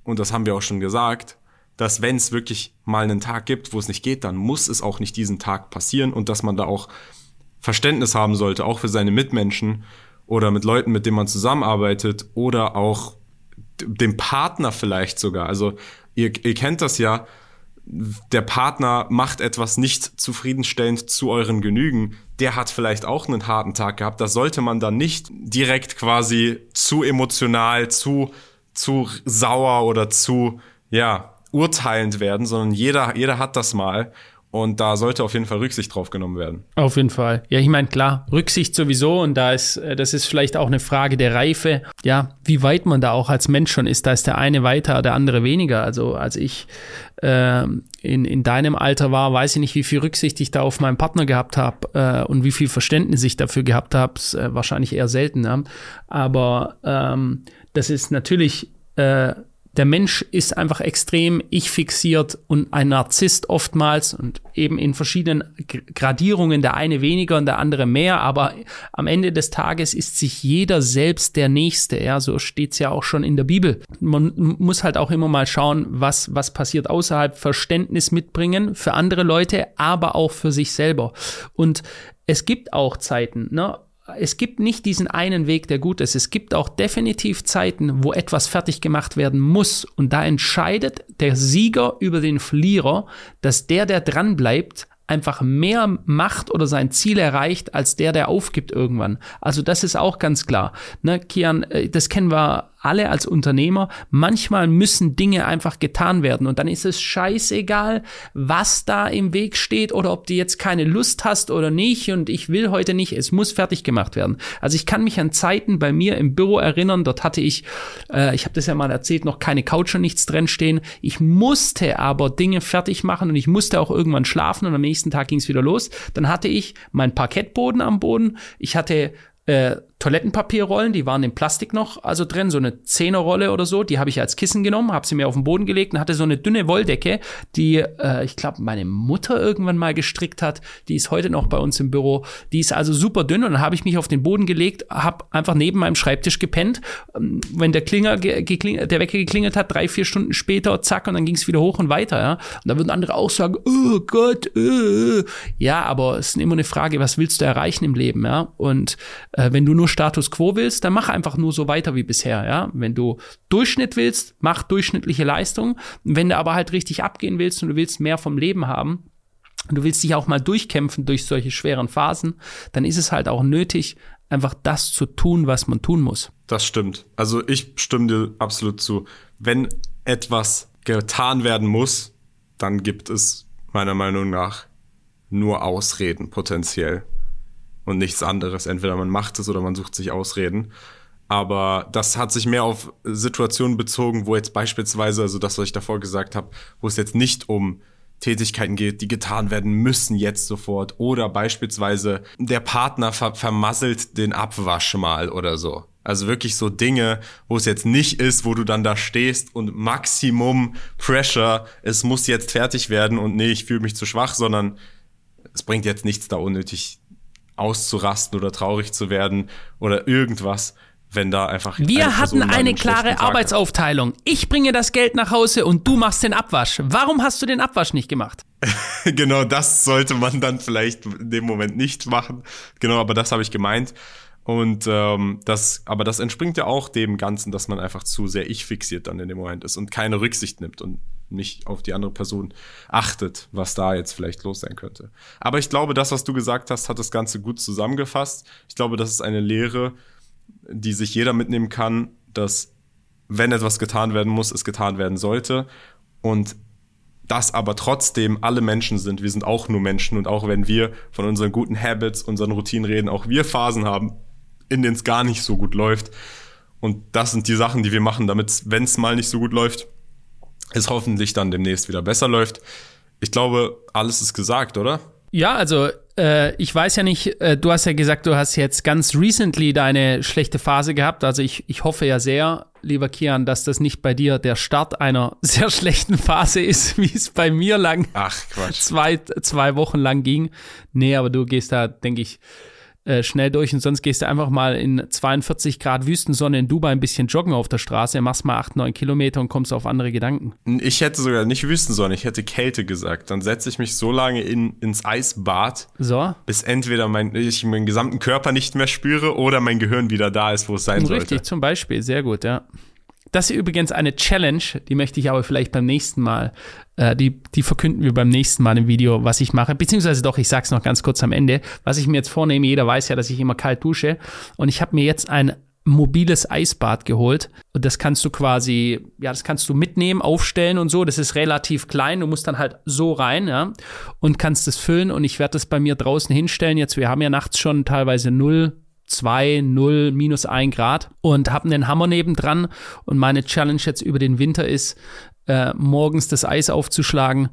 und 0.05 0.19
das 0.19 0.33
haben 0.33 0.47
wir 0.47 0.55
auch 0.55 0.63
schon 0.63 0.81
gesagt, 0.81 1.39
dass 1.77 2.01
wenn 2.01 2.17
es 2.17 2.33
wirklich 2.33 2.75
mal 2.85 3.05
einen 3.05 3.21
Tag 3.21 3.47
gibt, 3.47 3.73
wo 3.73 3.79
es 3.79 3.89
nicht 3.89 4.03
geht, 4.03 4.25
dann 4.25 4.37
muss 4.37 4.69
es 4.69 4.83
auch 4.83 5.01
nicht 5.01 5.17
diesen 5.17 5.39
Tag 5.39 5.71
passieren 5.71 6.13
und 6.13 6.29
dass 6.29 6.43
man 6.43 6.57
da 6.57 6.65
auch 6.65 6.89
Verständnis 7.61 8.15
haben 8.15 8.35
sollte, 8.35 8.65
auch 8.65 8.79
für 8.79 8.89
seine 8.89 9.11
Mitmenschen 9.11 9.85
oder 10.27 10.51
mit 10.51 10.65
Leuten, 10.65 10.93
mit 10.93 11.07
denen 11.07 11.17
man 11.17 11.27
zusammenarbeitet 11.27 12.27
oder 12.35 12.77
auch 12.77 13.17
dem 13.81 14.17
Partner 14.17 14.73
vielleicht 14.73 15.19
sogar. 15.19 15.49
Also 15.49 15.77
ihr, 16.15 16.33
ihr 16.45 16.55
kennt 16.55 16.81
das 16.81 16.99
ja, 16.99 17.27
der 17.87 18.43
Partner 18.43 19.07
macht 19.11 19.41
etwas 19.41 19.77
nicht 19.77 20.21
zufriedenstellend 20.21 21.09
zu 21.09 21.31
euren 21.31 21.61
Genügen, 21.61 22.17
der 22.41 22.57
hat 22.57 22.69
vielleicht 22.69 23.05
auch 23.05 23.29
einen 23.29 23.47
harten 23.47 23.75
Tag 23.75 23.99
gehabt. 23.99 24.21
Da 24.21 24.27
sollte 24.27 24.61
man 24.61 24.81
dann 24.81 24.97
nicht 24.97 25.29
direkt 25.31 25.97
quasi 25.97 26.59
zu 26.75 27.05
emotional, 27.05 27.89
zu, 27.89 28.33
zu 28.75 29.09
sauer 29.25 29.85
oder 29.87 30.11
zu, 30.11 30.61
ja, 30.91 31.35
urteilend 31.53 32.21
werden, 32.21 32.45
sondern 32.45 32.73
jeder, 32.73 33.17
jeder 33.17 33.39
hat 33.39 33.57
das 33.57 33.73
mal. 33.73 34.13
Und 34.63 34.81
da 34.81 34.97
sollte 34.97 35.23
auf 35.23 35.35
jeden 35.35 35.47
Fall 35.47 35.59
Rücksicht 35.59 35.95
drauf 35.95 36.11
genommen 36.11 36.39
werden. 36.39 36.65
Auf 36.75 36.97
jeden 36.97 37.11
Fall. 37.11 37.43
Ja, 37.49 37.59
ich 37.59 37.69
meine, 37.69 37.89
klar, 37.89 38.27
Rücksicht 38.33 38.75
sowieso. 38.75 39.21
Und 39.21 39.35
da 39.35 39.53
ist, 39.53 39.77
äh, 39.77 39.97
das 39.97 40.15
ist 40.15 40.27
vielleicht 40.27 40.57
auch 40.57 40.67
eine 40.67 40.81
Frage 40.81 41.17
der 41.17 41.35
Reife. 41.35 41.83
Ja, 42.05 42.31
wie 42.45 42.63
weit 42.63 42.87
man 42.87 43.01
da 43.01 43.13
auch 43.13 43.29
als 43.29 43.49
Mensch 43.49 43.71
schon 43.71 43.87
ist. 43.87 44.07
Da 44.07 44.13
ist 44.13 44.27
der 44.27 44.39
eine 44.39 44.63
weiter, 44.63 45.03
der 45.03 45.15
andere 45.15 45.43
weniger. 45.43 45.83
Also, 45.83 46.15
als 46.15 46.37
ich 46.37 46.67
äh, 47.23 47.63
in, 47.63 48.25
in 48.25 48.43
deinem 48.43 48.77
Alter 48.77 49.13
war, 49.13 49.33
weiß 49.33 49.57
ich 49.57 49.61
nicht, 49.61 49.75
wie 49.75 49.85
viel 49.85 49.99
Rücksicht 49.99 50.41
ich 50.41 50.51
da 50.51 50.63
auf 50.63 50.81
meinen 50.81 50.97
Partner 50.97 51.27
gehabt 51.27 51.57
habe 51.57 51.89
äh, 51.95 52.25
und 52.25 52.45
wie 52.45 52.53
viel 52.53 52.69
Verständnis 52.69 53.23
ich 53.25 53.37
dafür 53.37 53.63
gehabt 53.63 53.95
habe. 53.95 54.15
Äh, 54.35 54.55
wahrscheinlich 54.55 54.95
eher 54.95 55.09
selten. 55.09 55.45
Ja? 55.45 55.63
Aber 56.09 56.77
ähm, 56.83 57.45
das 57.73 57.91
ist 57.91 58.11
natürlich 58.11 58.71
äh, 58.97 59.35
der 59.77 59.85
Mensch 59.85 60.23
ist 60.31 60.57
einfach 60.57 60.81
extrem 60.81 61.43
ich 61.51 61.71
fixiert 61.71 62.39
und 62.47 62.73
ein 62.73 62.89
Narzisst 62.89 63.49
oftmals 63.51 64.15
und 64.15 64.41
eben 64.55 64.79
in 64.79 64.95
verschiedenen 64.95 65.45
Gradierungen, 65.95 66.63
der 66.63 66.75
eine 66.75 67.01
weniger 67.01 67.37
und 67.37 67.47
der 67.47 67.59
andere 67.59 67.87
mehr, 67.87 68.21
aber 68.21 68.55
am 68.93 69.07
Ende 69.07 69.33
des 69.33 69.51
Tages 69.51 69.95
ist 69.95 70.19
sich 70.19 70.43
jeder 70.43 70.83
selbst 70.83 71.37
der 71.37 71.49
Nächste, 71.49 72.03
ja, 72.03 72.21
so 72.21 72.39
steht's 72.39 72.79
ja 72.79 72.91
auch 72.91 73.03
schon 73.03 73.25
in 73.25 73.37
der 73.37 73.45
Bibel. 73.45 73.81
Man 74.01 74.33
muss 74.37 74.85
halt 74.85 74.97
auch 74.97 75.11
immer 75.11 75.29
mal 75.29 75.47
schauen, 75.47 75.87
was, 75.89 76.35
was 76.35 76.53
passiert 76.53 76.89
außerhalb, 76.89 77.37
Verständnis 77.37 78.13
mitbringen 78.13 78.75
für 78.75 78.95
andere 78.95 79.23
Leute, 79.23 79.67
aber 79.77 80.17
auch 80.17 80.33
für 80.33 80.53
sich 80.53 80.73
selber. 80.73 81.13
Und 81.55 81.83
es 82.27 82.45
gibt 82.45 82.73
auch 82.73 82.97
Zeiten, 82.97 83.49
ne, 83.51 83.79
es 84.19 84.37
gibt 84.37 84.61
nicht 84.61 84.85
diesen 84.85 85.09
einen 85.09 85.47
Weg, 85.47 85.67
der 85.69 85.79
gut 85.79 86.01
ist. 86.01 86.15
Es 86.15 86.31
gibt 86.31 86.55
auch 86.55 86.69
definitiv 86.69 87.45
Zeiten, 87.45 88.05
wo 88.05 88.13
etwas 88.13 88.47
fertig 88.47 88.81
gemacht 88.81 89.17
werden 89.17 89.41
muss. 89.41 89.85
Und 89.85 90.13
da 90.13 90.25
entscheidet 90.25 91.05
der 91.21 91.35
Sieger 91.35 91.97
über 92.01 92.21
den 92.21 92.39
Verlierer, 92.39 93.07
dass 93.41 93.67
der, 93.67 93.87
der 93.87 94.01
dran 94.01 94.37
bleibt, 94.37 94.89
einfach 95.07 95.41
mehr 95.41 95.99
macht 96.05 96.51
oder 96.51 96.67
sein 96.67 96.91
Ziel 96.91 97.19
erreicht, 97.19 97.75
als 97.75 97.97
der, 97.97 98.13
der 98.13 98.29
aufgibt 98.29 98.73
irgendwann. 98.73 99.19
Also 99.41 99.63
das 99.63 99.85
ist 99.85 99.97
auch 99.97 100.19
ganz 100.19 100.47
klar. 100.47 100.73
Ne, 101.03 101.21
Kian, 101.21 101.63
äh, 101.65 101.89
das 101.89 102.09
kennen 102.09 102.31
wir 102.31 102.71
alle 102.87 103.11
als 103.11 103.27
Unternehmer, 103.27 103.89
manchmal 104.11 104.69
müssen 104.69 105.17
Dinge 105.17 105.47
einfach 105.47 105.79
getan 105.79 106.23
werden 106.23 106.47
und 106.47 106.59
dann 106.59 106.69
ist 106.69 106.85
es 106.85 107.01
scheißegal, 107.01 108.03
was 108.33 108.85
da 108.85 109.09
im 109.09 109.35
Weg 109.35 109.57
steht 109.57 109.93
oder 109.93 110.13
ob 110.13 110.27
du 110.27 110.35
jetzt 110.35 110.59
keine 110.59 110.85
Lust 110.85 111.25
hast 111.25 111.51
oder 111.51 111.71
nicht 111.71 112.11
und 112.13 112.31
ich 112.31 112.49
will 112.49 112.71
heute 112.71 112.95
nicht, 112.95 113.13
es 113.13 113.33
muss 113.33 113.53
fertig 113.53 113.83
gemacht 113.83 114.15
werden. 114.15 114.37
Also 114.61 114.77
ich 114.77 114.87
kann 114.87 115.03
mich 115.03 115.19
an 115.19 115.33
Zeiten 115.33 115.79
bei 115.79 115.93
mir 115.93 116.17
im 116.17 116.35
Büro 116.35 116.59
erinnern, 116.59 117.03
dort 117.03 117.25
hatte 117.25 117.41
ich, 117.41 117.65
äh, 118.13 118.35
ich 118.35 118.45
habe 118.45 118.55
das 118.55 118.67
ja 118.67 118.75
mal 118.75 118.91
erzählt, 118.91 119.25
noch 119.25 119.41
keine 119.41 119.65
Couch 119.65 119.95
und 119.95 120.03
nichts 120.03 120.27
drin 120.27 120.47
stehen. 120.47 120.81
Ich 121.01 121.19
musste 121.19 121.99
aber 121.99 122.31
Dinge 122.31 122.61
fertig 122.61 123.03
machen 123.03 123.31
und 123.31 123.37
ich 123.37 123.49
musste 123.49 123.81
auch 123.81 123.91
irgendwann 123.91 124.25
schlafen 124.25 124.67
und 124.67 124.75
am 124.75 124.85
nächsten 124.97 125.11
Tag 125.11 125.29
ging 125.29 125.39
es 125.39 125.49
wieder 125.49 125.63
los. 125.63 125.91
Dann 126.15 126.29
hatte 126.29 126.49
ich 126.49 126.75
meinen 126.91 127.15
Parkettboden 127.15 127.83
am 127.83 128.01
Boden, 128.01 128.39
ich 128.59 128.77
hatte 128.77 129.13
äh, 129.45 129.77
Toilettenpapierrollen, 129.99 130.93
die 130.93 131.07
waren 131.07 131.23
in 131.23 131.35
Plastik 131.35 131.73
noch 131.73 132.05
also 132.05 132.27
drin, 132.27 132.51
so 132.51 132.59
eine 132.59 132.83
Zehnerrolle 132.83 133.51
oder 133.51 133.65
so, 133.65 133.83
die 133.83 133.99
habe 133.99 134.11
ich 134.11 134.21
als 134.21 134.37
Kissen 134.37 134.63
genommen, 134.63 134.93
habe 134.93 135.07
sie 135.07 135.15
mir 135.15 135.27
auf 135.27 135.35
den 135.35 135.45
Boden 135.45 135.65
gelegt 135.65 135.95
und 135.95 136.01
hatte 136.01 136.13
so 136.13 136.23
eine 136.23 136.37
dünne 136.37 136.69
Wolldecke, 136.69 137.19
die 137.57 137.77
äh, 137.77 138.23
ich 138.23 138.37
glaube 138.37 138.61
meine 138.63 138.85
Mutter 138.85 139.41
irgendwann 139.41 139.79
mal 139.79 139.95
gestrickt 139.95 140.43
hat, 140.43 140.61
die 140.89 140.97
ist 140.97 141.11
heute 141.11 141.31
noch 141.31 141.47
bei 141.47 141.57
uns 141.57 141.81
im 141.81 141.91
Büro, 141.91 142.27
die 142.53 142.61
ist 142.61 142.75
also 142.75 142.93
super 142.93 143.25
dünn 143.25 143.43
und 143.43 143.53
dann 143.53 143.61
habe 143.63 143.75
ich 143.75 143.87
mich 143.87 143.97
auf 143.97 144.07
den 144.07 144.23
Boden 144.23 144.45
gelegt, 144.45 144.85
habe 144.91 145.25
einfach 145.31 145.55
neben 145.55 145.79
meinem 145.79 145.95
Schreibtisch 145.95 146.39
gepennt, 146.39 146.83
ähm, 147.17 147.41
wenn 147.55 147.73
der 147.73 147.83
Klinger 147.83 148.19
der 148.19 149.01
Wecker 149.01 149.17
geklingelt 149.17 149.57
hat, 149.57 149.73
drei, 149.73 149.89
vier 149.89 150.05
Stunden 150.05 150.35
später, 150.35 150.83
zack 150.83 151.09
und 151.09 151.15
dann 151.15 151.25
ging 151.25 151.37
es 151.37 151.49
wieder 151.49 151.61
hoch 151.61 151.79
und 151.79 151.89
weiter, 151.89 152.19
ja, 152.21 152.33
und 152.33 152.67
da 152.67 152.77
würden 152.77 152.91
andere 152.91 153.15
auch 153.15 153.31
sagen, 153.31 153.57
oh 153.65 154.01
Gott, 154.01 154.55
äh. 154.55 155.25
ja, 155.57 155.83
aber 155.85 156.19
es 156.19 156.29
ist 156.29 156.37
immer 156.37 156.53
eine 156.53 156.65
Frage, 156.65 157.01
was 157.01 157.17
willst 157.17 157.41
du 157.41 157.47
erreichen 157.47 157.87
im 157.87 157.95
Leben, 157.95 158.27
ja, 158.27 158.53
und 158.59 158.99
äh, 159.33 159.53
wenn 159.53 159.65
du 159.65 159.73
nur 159.73 159.86
Status 159.87 160.31
quo 160.31 160.57
willst, 160.57 160.85
dann 160.85 160.93
mach 160.93 161.09
einfach 161.09 161.37
nur 161.37 161.53
so 161.53 161.69
weiter 161.69 161.95
wie 161.95 162.03
bisher, 162.03 162.45
ja. 162.45 162.71
Wenn 162.73 162.95
du 162.95 163.19
Durchschnitt 163.49 163.97
willst, 163.97 164.35
mach 164.41 164.63
durchschnittliche 164.63 165.25
Leistung. 165.25 165.79
Wenn 166.05 166.29
du 166.29 166.37
aber 166.37 166.55
halt 166.55 166.73
richtig 166.73 167.03
abgehen 167.03 167.39
willst 167.39 167.63
und 167.63 167.71
du 167.71 167.77
willst 167.77 168.01
mehr 168.01 168.19
vom 168.19 168.39
Leben 168.39 168.67
haben, 168.67 169.11
du 169.71 169.83
willst 169.83 170.03
dich 170.03 170.15
auch 170.15 170.27
mal 170.27 170.41
durchkämpfen 170.41 171.05
durch 171.05 171.27
solche 171.27 171.51
schweren 171.51 171.89
Phasen, 171.89 172.35
dann 172.73 172.85
ist 172.85 172.97
es 172.97 173.13
halt 173.13 173.29
auch 173.29 173.43
nötig, 173.43 173.97
einfach 174.29 174.55
das 174.55 174.93
zu 174.93 175.07
tun, 175.07 175.47
was 175.47 175.67
man 175.67 175.83
tun 175.83 176.01
muss. 176.01 176.33
Das 176.47 176.65
stimmt. 176.65 177.07
Also 177.17 177.47
ich 177.47 177.73
stimme 177.77 178.07
dir 178.07 178.35
absolut 178.39 178.81
zu. 178.81 179.07
Wenn 179.39 179.69
etwas 180.05 180.71
getan 180.85 181.45
werden 181.45 181.69
muss, 181.69 182.15
dann 182.59 182.83
gibt 182.83 183.11
es 183.11 183.49
meiner 183.73 183.95
Meinung 183.95 184.31
nach 184.31 184.67
nur 185.29 185.63
Ausreden 185.63 186.31
potenziell 186.31 187.05
und 187.87 187.97
nichts 187.97 188.23
anderes. 188.23 188.67
Entweder 188.67 188.97
man 188.97 189.09
macht 189.09 189.39
es 189.39 189.49
oder 189.49 189.63
man 189.63 189.75
sucht 189.75 189.95
sich 189.95 190.11
Ausreden. 190.11 190.73
Aber 191.29 191.89
das 191.93 192.17
hat 192.17 192.31
sich 192.31 192.47
mehr 192.47 192.63
auf 192.63 192.93
Situationen 193.05 193.77
bezogen, 193.77 194.27
wo 194.27 194.37
jetzt 194.37 194.53
beispielsweise, 194.53 195.23
also 195.23 195.39
das, 195.39 195.57
was 195.57 195.67
ich 195.67 195.73
davor 195.73 195.99
gesagt 195.99 196.37
habe, 196.37 196.51
wo 196.81 196.89
es 196.89 196.97
jetzt 196.97 197.15
nicht 197.15 197.49
um 197.49 197.81
Tätigkeiten 198.21 198.77
geht, 198.77 199.01
die 199.01 199.09
getan 199.09 199.51
werden 199.51 199.73
müssen 199.73 200.15
jetzt 200.15 200.47
sofort. 200.47 200.95
Oder 200.99 201.29
beispielsweise 201.29 202.23
der 202.39 202.61
Partner 202.61 203.13
ver 203.13 203.35
vermasselt 203.35 204.17
den 204.17 204.33
Abwasch 204.33 204.95
mal 204.95 205.31
oder 205.31 205.59
so. 205.59 205.85
Also 206.03 206.29
wirklich 206.29 206.55
so 206.55 206.69
Dinge, 206.69 207.21
wo 207.49 207.57
es 207.57 207.65
jetzt 207.65 207.85
nicht 207.85 208.21
ist, 208.21 208.45
wo 208.45 208.55
du 208.55 208.63
dann 208.63 208.85
da 208.85 208.97
stehst 208.97 209.55
und 209.55 209.75
Maximum 209.75 210.77
Pressure, 210.99 211.67
es 211.83 212.05
muss 212.05 212.29
jetzt 212.29 212.53
fertig 212.53 212.91
werden 212.91 213.19
und 213.19 213.35
nee, 213.35 213.51
ich 213.51 213.65
fühle 213.65 213.81
mich 213.81 213.97
zu 213.97 214.07
schwach, 214.07 214.35
sondern 214.35 214.79
es 215.53 215.65
bringt 215.65 215.85
jetzt 215.85 216.05
nichts 216.05 216.29
da 216.29 216.37
unnötig 216.37 217.01
auszurasten 217.57 218.39
oder 218.39 218.53
traurig 218.53 218.93
zu 218.93 219.11
werden 219.11 219.51
oder 219.79 220.07
irgendwas, 220.07 220.75
wenn 221.11 221.31
da 221.31 221.47
einfach. 221.47 221.79
Wir 221.79 222.19
hatten 222.19 222.43
eine 222.43 222.75
klare 222.75 223.21
Arbeitsaufteilung. 223.21 224.13
Ich 224.25 224.49
bringe 224.49 224.73
das 224.73 224.93
Geld 224.93 225.15
nach 225.15 225.31
Hause 225.31 225.65
und 225.67 225.87
du 225.87 225.97
machst 225.97 226.23
den 226.23 226.33
Abwasch. 226.33 226.81
Warum 226.85 227.23
hast 227.23 227.41
du 227.43 227.47
den 227.47 227.61
Abwasch 227.61 227.93
nicht 227.93 228.09
gemacht? 228.09 228.43
genau, 229.05 229.45
das 229.45 229.85
sollte 229.85 230.15
man 230.15 230.41
dann 230.41 230.61
vielleicht 230.61 231.07
in 231.07 231.31
dem 231.31 231.45
Moment 231.45 231.77
nicht 231.77 232.07
machen. 232.07 232.43
Genau, 232.81 233.01
aber 233.01 233.15
das 233.15 233.33
habe 233.33 233.43
ich 233.43 233.51
gemeint. 233.51 233.95
Und 234.45 234.87
ähm, 234.89 235.41
das, 235.45 235.83
aber 235.87 236.05
das 236.05 236.21
entspringt 236.21 236.57
ja 236.57 236.67
auch 236.67 236.89
dem 236.89 237.17
Ganzen, 237.17 237.51
dass 237.51 237.67
man 237.67 237.81
einfach 237.81 238.05
zu 238.05 238.29
sehr 238.29 238.49
ich 238.49 238.65
fixiert 238.65 239.09
dann 239.09 239.19
in 239.19 239.29
dem 239.29 239.39
Moment 239.39 239.65
ist 239.65 239.77
und 239.77 239.91
keine 239.91 240.21
Rücksicht 240.21 240.61
nimmt 240.61 240.81
und 240.83 241.01
nicht 241.29 241.67
auf 241.67 241.83
die 241.83 241.93
andere 241.93 242.13
Person 242.13 242.55
achtet, 242.89 243.49
was 243.53 243.75
da 243.75 243.95
jetzt 243.95 244.13
vielleicht 244.13 244.45
los 244.45 244.61
sein 244.61 244.77
könnte. 244.77 245.11
Aber 245.41 245.59
ich 245.59 245.69
glaube, 245.69 245.95
das, 245.95 246.13
was 246.13 246.25
du 246.25 246.33
gesagt 246.33 246.71
hast, 246.71 246.89
hat 246.89 246.99
das 246.99 247.11
Ganze 247.11 247.41
gut 247.41 247.61
zusammengefasst. 247.61 248.47
Ich 248.69 248.75
glaube, 248.75 248.97
das 248.97 249.11
ist 249.11 249.21
eine 249.21 249.41
Lehre, 249.41 249.93
die 250.69 250.93
sich 250.93 251.15
jeder 251.15 251.33
mitnehmen 251.33 251.69
kann, 251.69 252.11
dass 252.33 252.73
wenn 253.29 253.53
etwas 253.53 253.79
getan 253.79 254.15
werden 254.15 254.33
muss, 254.33 254.53
es 254.53 254.65
getan 254.65 254.99
werden 254.99 255.17
sollte. 255.17 255.67
Und 256.23 256.57
dass 257.29 257.55
aber 257.55 257.75
trotzdem 257.77 258.39
alle 258.43 258.61
Menschen 258.61 258.99
sind. 258.99 259.23
Wir 259.23 259.31
sind 259.31 259.45
auch 259.45 259.69
nur 259.69 259.81
Menschen 259.81 260.17
und 260.17 260.29
auch 260.29 260.47
wenn 260.47 260.69
wir 260.69 260.93
von 261.11 261.25
unseren 261.25 261.53
guten 261.53 261.81
Habits, 261.81 262.23
unseren 262.23 262.53
Routinen 262.53 262.85
reden, 262.85 263.09
auch 263.09 263.29
wir 263.29 263.45
Phasen 263.45 263.85
haben, 263.85 264.13
in 264.69 264.83
denen 264.83 264.95
es 264.95 265.05
gar 265.05 265.25
nicht 265.25 265.43
so 265.43 265.57
gut 265.57 265.75
läuft. 265.75 266.11
Und 266.81 267.03
das 267.13 267.33
sind 267.33 267.49
die 267.49 267.57
Sachen, 267.57 267.83
die 267.83 267.93
wir 267.93 268.01
machen, 268.01 268.27
damit, 268.27 268.63
wenn 268.67 268.85
es 268.85 268.99
mal 268.99 269.17
nicht 269.17 269.29
so 269.29 269.41
gut 269.41 269.53
läuft, 269.53 269.89
es 270.73 270.91
hoffentlich 270.91 271.33
dann 271.33 271.51
demnächst 271.51 271.89
wieder 271.89 272.03
besser 272.03 272.29
läuft. 272.29 272.61
Ich 273.21 273.31
glaube, 273.31 273.77
alles 273.93 274.21
ist 274.21 274.35
gesagt, 274.35 274.77
oder? 274.77 275.01
Ja, 275.31 275.55
also 275.55 275.89
äh, 276.19 276.55
ich 276.57 276.75
weiß 276.75 276.97
ja 276.97 277.03
nicht, 277.03 277.41
äh, 277.41 277.57
du 277.57 277.71
hast 277.71 277.85
ja 277.85 277.93
gesagt, 277.93 278.27
du 278.27 278.37
hast 278.37 278.57
jetzt 278.57 278.85
ganz 278.85 279.15
recently 279.15 279.73
deine 279.73 280.23
schlechte 280.23 280.59
Phase 280.59 280.95
gehabt. 280.95 281.25
Also 281.25 281.43
ich, 281.43 281.65
ich 281.67 281.85
hoffe 281.85 282.07
ja 282.07 282.21
sehr, 282.21 282.67
lieber 282.83 283.09
Kian, 283.09 283.45
dass 283.45 283.65
das 283.65 283.81
nicht 283.81 284.01
bei 284.01 284.15
dir 284.15 284.39
der 284.39 284.57
Start 284.57 285.01
einer 285.01 285.37
sehr 285.43 285.71
schlechten 285.71 286.17
Phase 286.17 286.61
ist, 286.61 286.97
wie 286.99 287.13
es 287.13 287.31
bei 287.31 287.51
mir 287.51 287.79
lang 287.79 288.09
Ach, 288.15 288.37
zwei, 288.73 289.19
zwei 289.43 289.77
Wochen 289.77 289.99
lang 289.99 290.23
ging. 290.23 290.51
Nee, 290.93 291.17
aber 291.17 291.31
du 291.31 291.45
gehst 291.45 291.73
da, 291.73 291.89
denke 291.89 292.23
ich, 292.23 292.39
äh, 293.07 293.23
schnell 293.23 293.51
durch 293.51 293.73
und 293.73 293.81
sonst 293.81 294.03
gehst 294.03 294.23
du 294.23 294.29
einfach 294.29 294.51
mal 294.51 294.75
in 294.75 295.07
42 295.09 295.79
Grad 295.79 296.07
Wüstensonne 296.07 296.59
in 296.59 296.69
Dubai 296.69 296.91
ein 296.91 297.01
bisschen 297.01 297.29
joggen 297.29 297.53
auf 297.53 297.69
der 297.69 297.79
Straße, 297.79 298.21
machst 298.21 298.45
mal 298.45 298.59
8, 298.59 298.77
9 298.77 298.93
Kilometer 298.93 299.41
und 299.41 299.49
kommst 299.49 299.73
auf 299.73 299.87
andere 299.87 300.11
Gedanken. 300.11 300.55
Ich 300.81 301.01
hätte 301.01 301.23
sogar 301.23 301.45
nicht 301.45 301.67
Wüstensonne, 301.67 302.15
ich 302.15 302.25
hätte 302.25 302.43
Kälte 302.43 302.85
gesagt. 302.85 303.31
Dann 303.31 303.43
setze 303.43 303.69
ich 303.69 303.79
mich 303.79 303.97
so 303.97 304.11
lange 304.11 304.43
in, 304.43 304.75
ins 304.81 305.05
Eisbad, 305.05 305.87
so. 305.99 306.35
bis 306.47 306.63
entweder 306.65 307.07
mein, 307.07 307.35
ich 307.35 307.65
meinen 307.65 307.87
gesamten 307.87 308.19
Körper 308.19 308.51
nicht 308.51 308.75
mehr 308.75 308.89
spüre 308.89 309.37
oder 309.37 309.61
mein 309.61 309.79
Gehirn 309.79 310.11
wieder 310.11 310.31
da 310.33 310.53
ist, 310.53 310.69
wo 310.69 310.75
es 310.75 310.85
sein 310.85 310.97
Richtig, 310.97 311.09
sollte. 311.09 311.23
Richtig, 311.23 311.43
zum 311.43 311.61
Beispiel, 311.61 312.03
sehr 312.03 312.23
gut, 312.25 312.43
ja. 312.43 312.67
Das 313.33 313.51
ist 313.51 313.57
übrigens 313.57 313.93
eine 313.93 314.15
Challenge, 314.15 314.63
die 314.89 314.95
möchte 314.95 315.21
ich 315.21 315.31
aber 315.31 315.43
vielleicht 315.43 315.73
beim 315.73 315.85
nächsten 315.85 316.21
Mal, 316.21 316.53
äh, 316.97 317.17
die, 317.17 317.43
die 317.55 317.63
verkünden 317.63 318.03
wir 318.03 318.15
beim 318.15 318.29
nächsten 318.29 318.63
Mal 318.63 318.79
im 318.79 318.87
Video, 318.87 319.25
was 319.25 319.41
ich 319.41 319.53
mache. 319.53 319.75
Beziehungsweise 319.75 320.23
doch, 320.23 320.39
ich 320.39 320.49
sag's 320.49 320.71
noch 320.71 320.83
ganz 320.83 321.03
kurz 321.03 321.23
am 321.23 321.33
Ende. 321.33 321.61
Was 321.85 321.99
ich 321.99 322.07
mir 322.07 322.17
jetzt 322.17 322.29
vornehme, 322.29 322.67
jeder 322.67 322.87
weiß 322.87 323.09
ja, 323.09 323.17
dass 323.17 323.31
ich 323.31 323.41
immer 323.41 323.55
kalt 323.55 323.83
dusche. 323.83 324.19
Und 324.57 324.69
ich 324.69 324.81
habe 324.81 324.95
mir 324.95 325.05
jetzt 325.05 325.29
ein 325.29 325.57
mobiles 325.85 326.51
Eisbad 326.51 327.05
geholt. 327.05 327.49
Und 327.73 327.85
das 327.85 327.99
kannst 327.99 328.25
du 328.25 328.31
quasi, 328.31 329.01
ja, 329.21 329.31
das 329.31 329.45
kannst 329.45 329.69
du 329.69 329.75
mitnehmen, 329.75 330.21
aufstellen 330.21 330.79
und 330.79 330.89
so. 330.89 331.05
Das 331.05 331.17
ist 331.17 331.35
relativ 331.35 331.89
klein. 331.89 332.21
Du 332.21 332.27
musst 332.27 332.47
dann 332.47 332.59
halt 332.59 332.77
so 332.85 333.13
rein, 333.13 333.49
ja, 333.49 333.73
und 334.19 334.39
kannst 334.39 334.69
es 334.69 334.77
füllen. 334.77 335.11
Und 335.11 335.25
ich 335.25 335.39
werde 335.39 335.53
das 335.53 335.67
bei 335.67 335.81
mir 335.81 335.95
draußen 335.95 336.35
hinstellen. 336.35 336.77
Jetzt, 336.77 336.97
wir 336.97 337.09
haben 337.09 337.23
ja 337.23 337.31
nachts 337.31 337.59
schon 337.59 337.85
teilweise 337.85 338.31
null 338.31 338.77
2, 339.07 339.63
0, 339.65 340.13
minus 340.13 340.47
1 340.47 340.75
Grad 340.75 341.11
und 341.21 341.51
habe 341.51 341.67
einen 341.67 341.89
Hammer 341.89 342.07
nebendran. 342.07 342.69
Und 343.05 343.19
meine 343.19 343.45
Challenge 343.45 343.81
jetzt 343.85 344.03
über 344.03 344.19
den 344.19 344.39
Winter 344.39 344.67
ist, 344.67 344.97
äh, 345.47 345.73
morgens 345.75 346.29
das 346.29 346.45
Eis 346.45 346.71
aufzuschlagen 346.71 347.51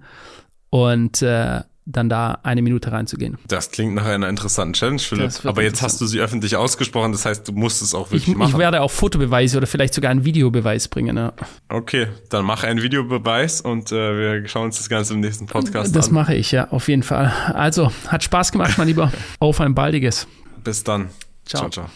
und 0.69 1.21
äh, 1.21 1.61
dann 1.85 2.07
da 2.09 2.39
eine 2.43 2.61
Minute 2.61 2.91
reinzugehen. 2.91 3.37
Das 3.47 3.71
klingt 3.71 3.93
nach 3.93 4.05
einer 4.05 4.29
interessanten 4.29 4.73
Challenge, 4.73 4.99
Philipp. 4.99 5.31
Aber 5.43 5.63
jetzt 5.63 5.81
hast 5.81 5.99
du 5.99 6.05
sie 6.05 6.19
öffentlich 6.19 6.55
ausgesprochen, 6.55 7.11
das 7.11 7.25
heißt, 7.25 7.47
du 7.47 7.51
musst 7.51 7.81
es 7.81 7.93
auch 7.93 8.11
wirklich 8.11 8.29
ich, 8.29 8.35
machen. 8.35 8.51
Ich 8.51 8.57
werde 8.57 8.81
auch 8.81 8.91
Fotobeweise 8.91 9.57
oder 9.57 9.67
vielleicht 9.67 9.93
sogar 9.93 10.11
einen 10.11 10.23
Videobeweis 10.23 10.87
bringen. 10.87 11.17
Ja. 11.17 11.33
Okay, 11.69 12.07
dann 12.29 12.45
mach 12.45 12.63
einen 12.63 12.81
Videobeweis 12.81 13.61
und 13.61 13.91
äh, 13.91 14.41
wir 14.41 14.47
schauen 14.47 14.65
uns 14.65 14.77
das 14.77 14.87
Ganze 14.87 15.13
im 15.13 15.19
nächsten 15.19 15.45
Podcast 15.45 15.73
das 15.73 15.87
an. 15.87 15.93
Das 15.93 16.11
mache 16.11 16.35
ich, 16.35 16.51
ja, 16.51 16.69
auf 16.69 16.87
jeden 16.87 17.03
Fall. 17.03 17.33
Also, 17.53 17.91
hat 18.07 18.23
Spaß 18.23 18.51
gemacht, 18.51 18.77
mein 18.77 18.87
Lieber. 18.87 19.11
Auf 19.39 19.59
ein 19.59 19.75
baldiges. 19.75 20.27
Bis 20.63 20.83
dann. 20.83 21.09
Ciao. 21.45 21.69
ciao. 21.69 21.69
ciao. 21.69 21.93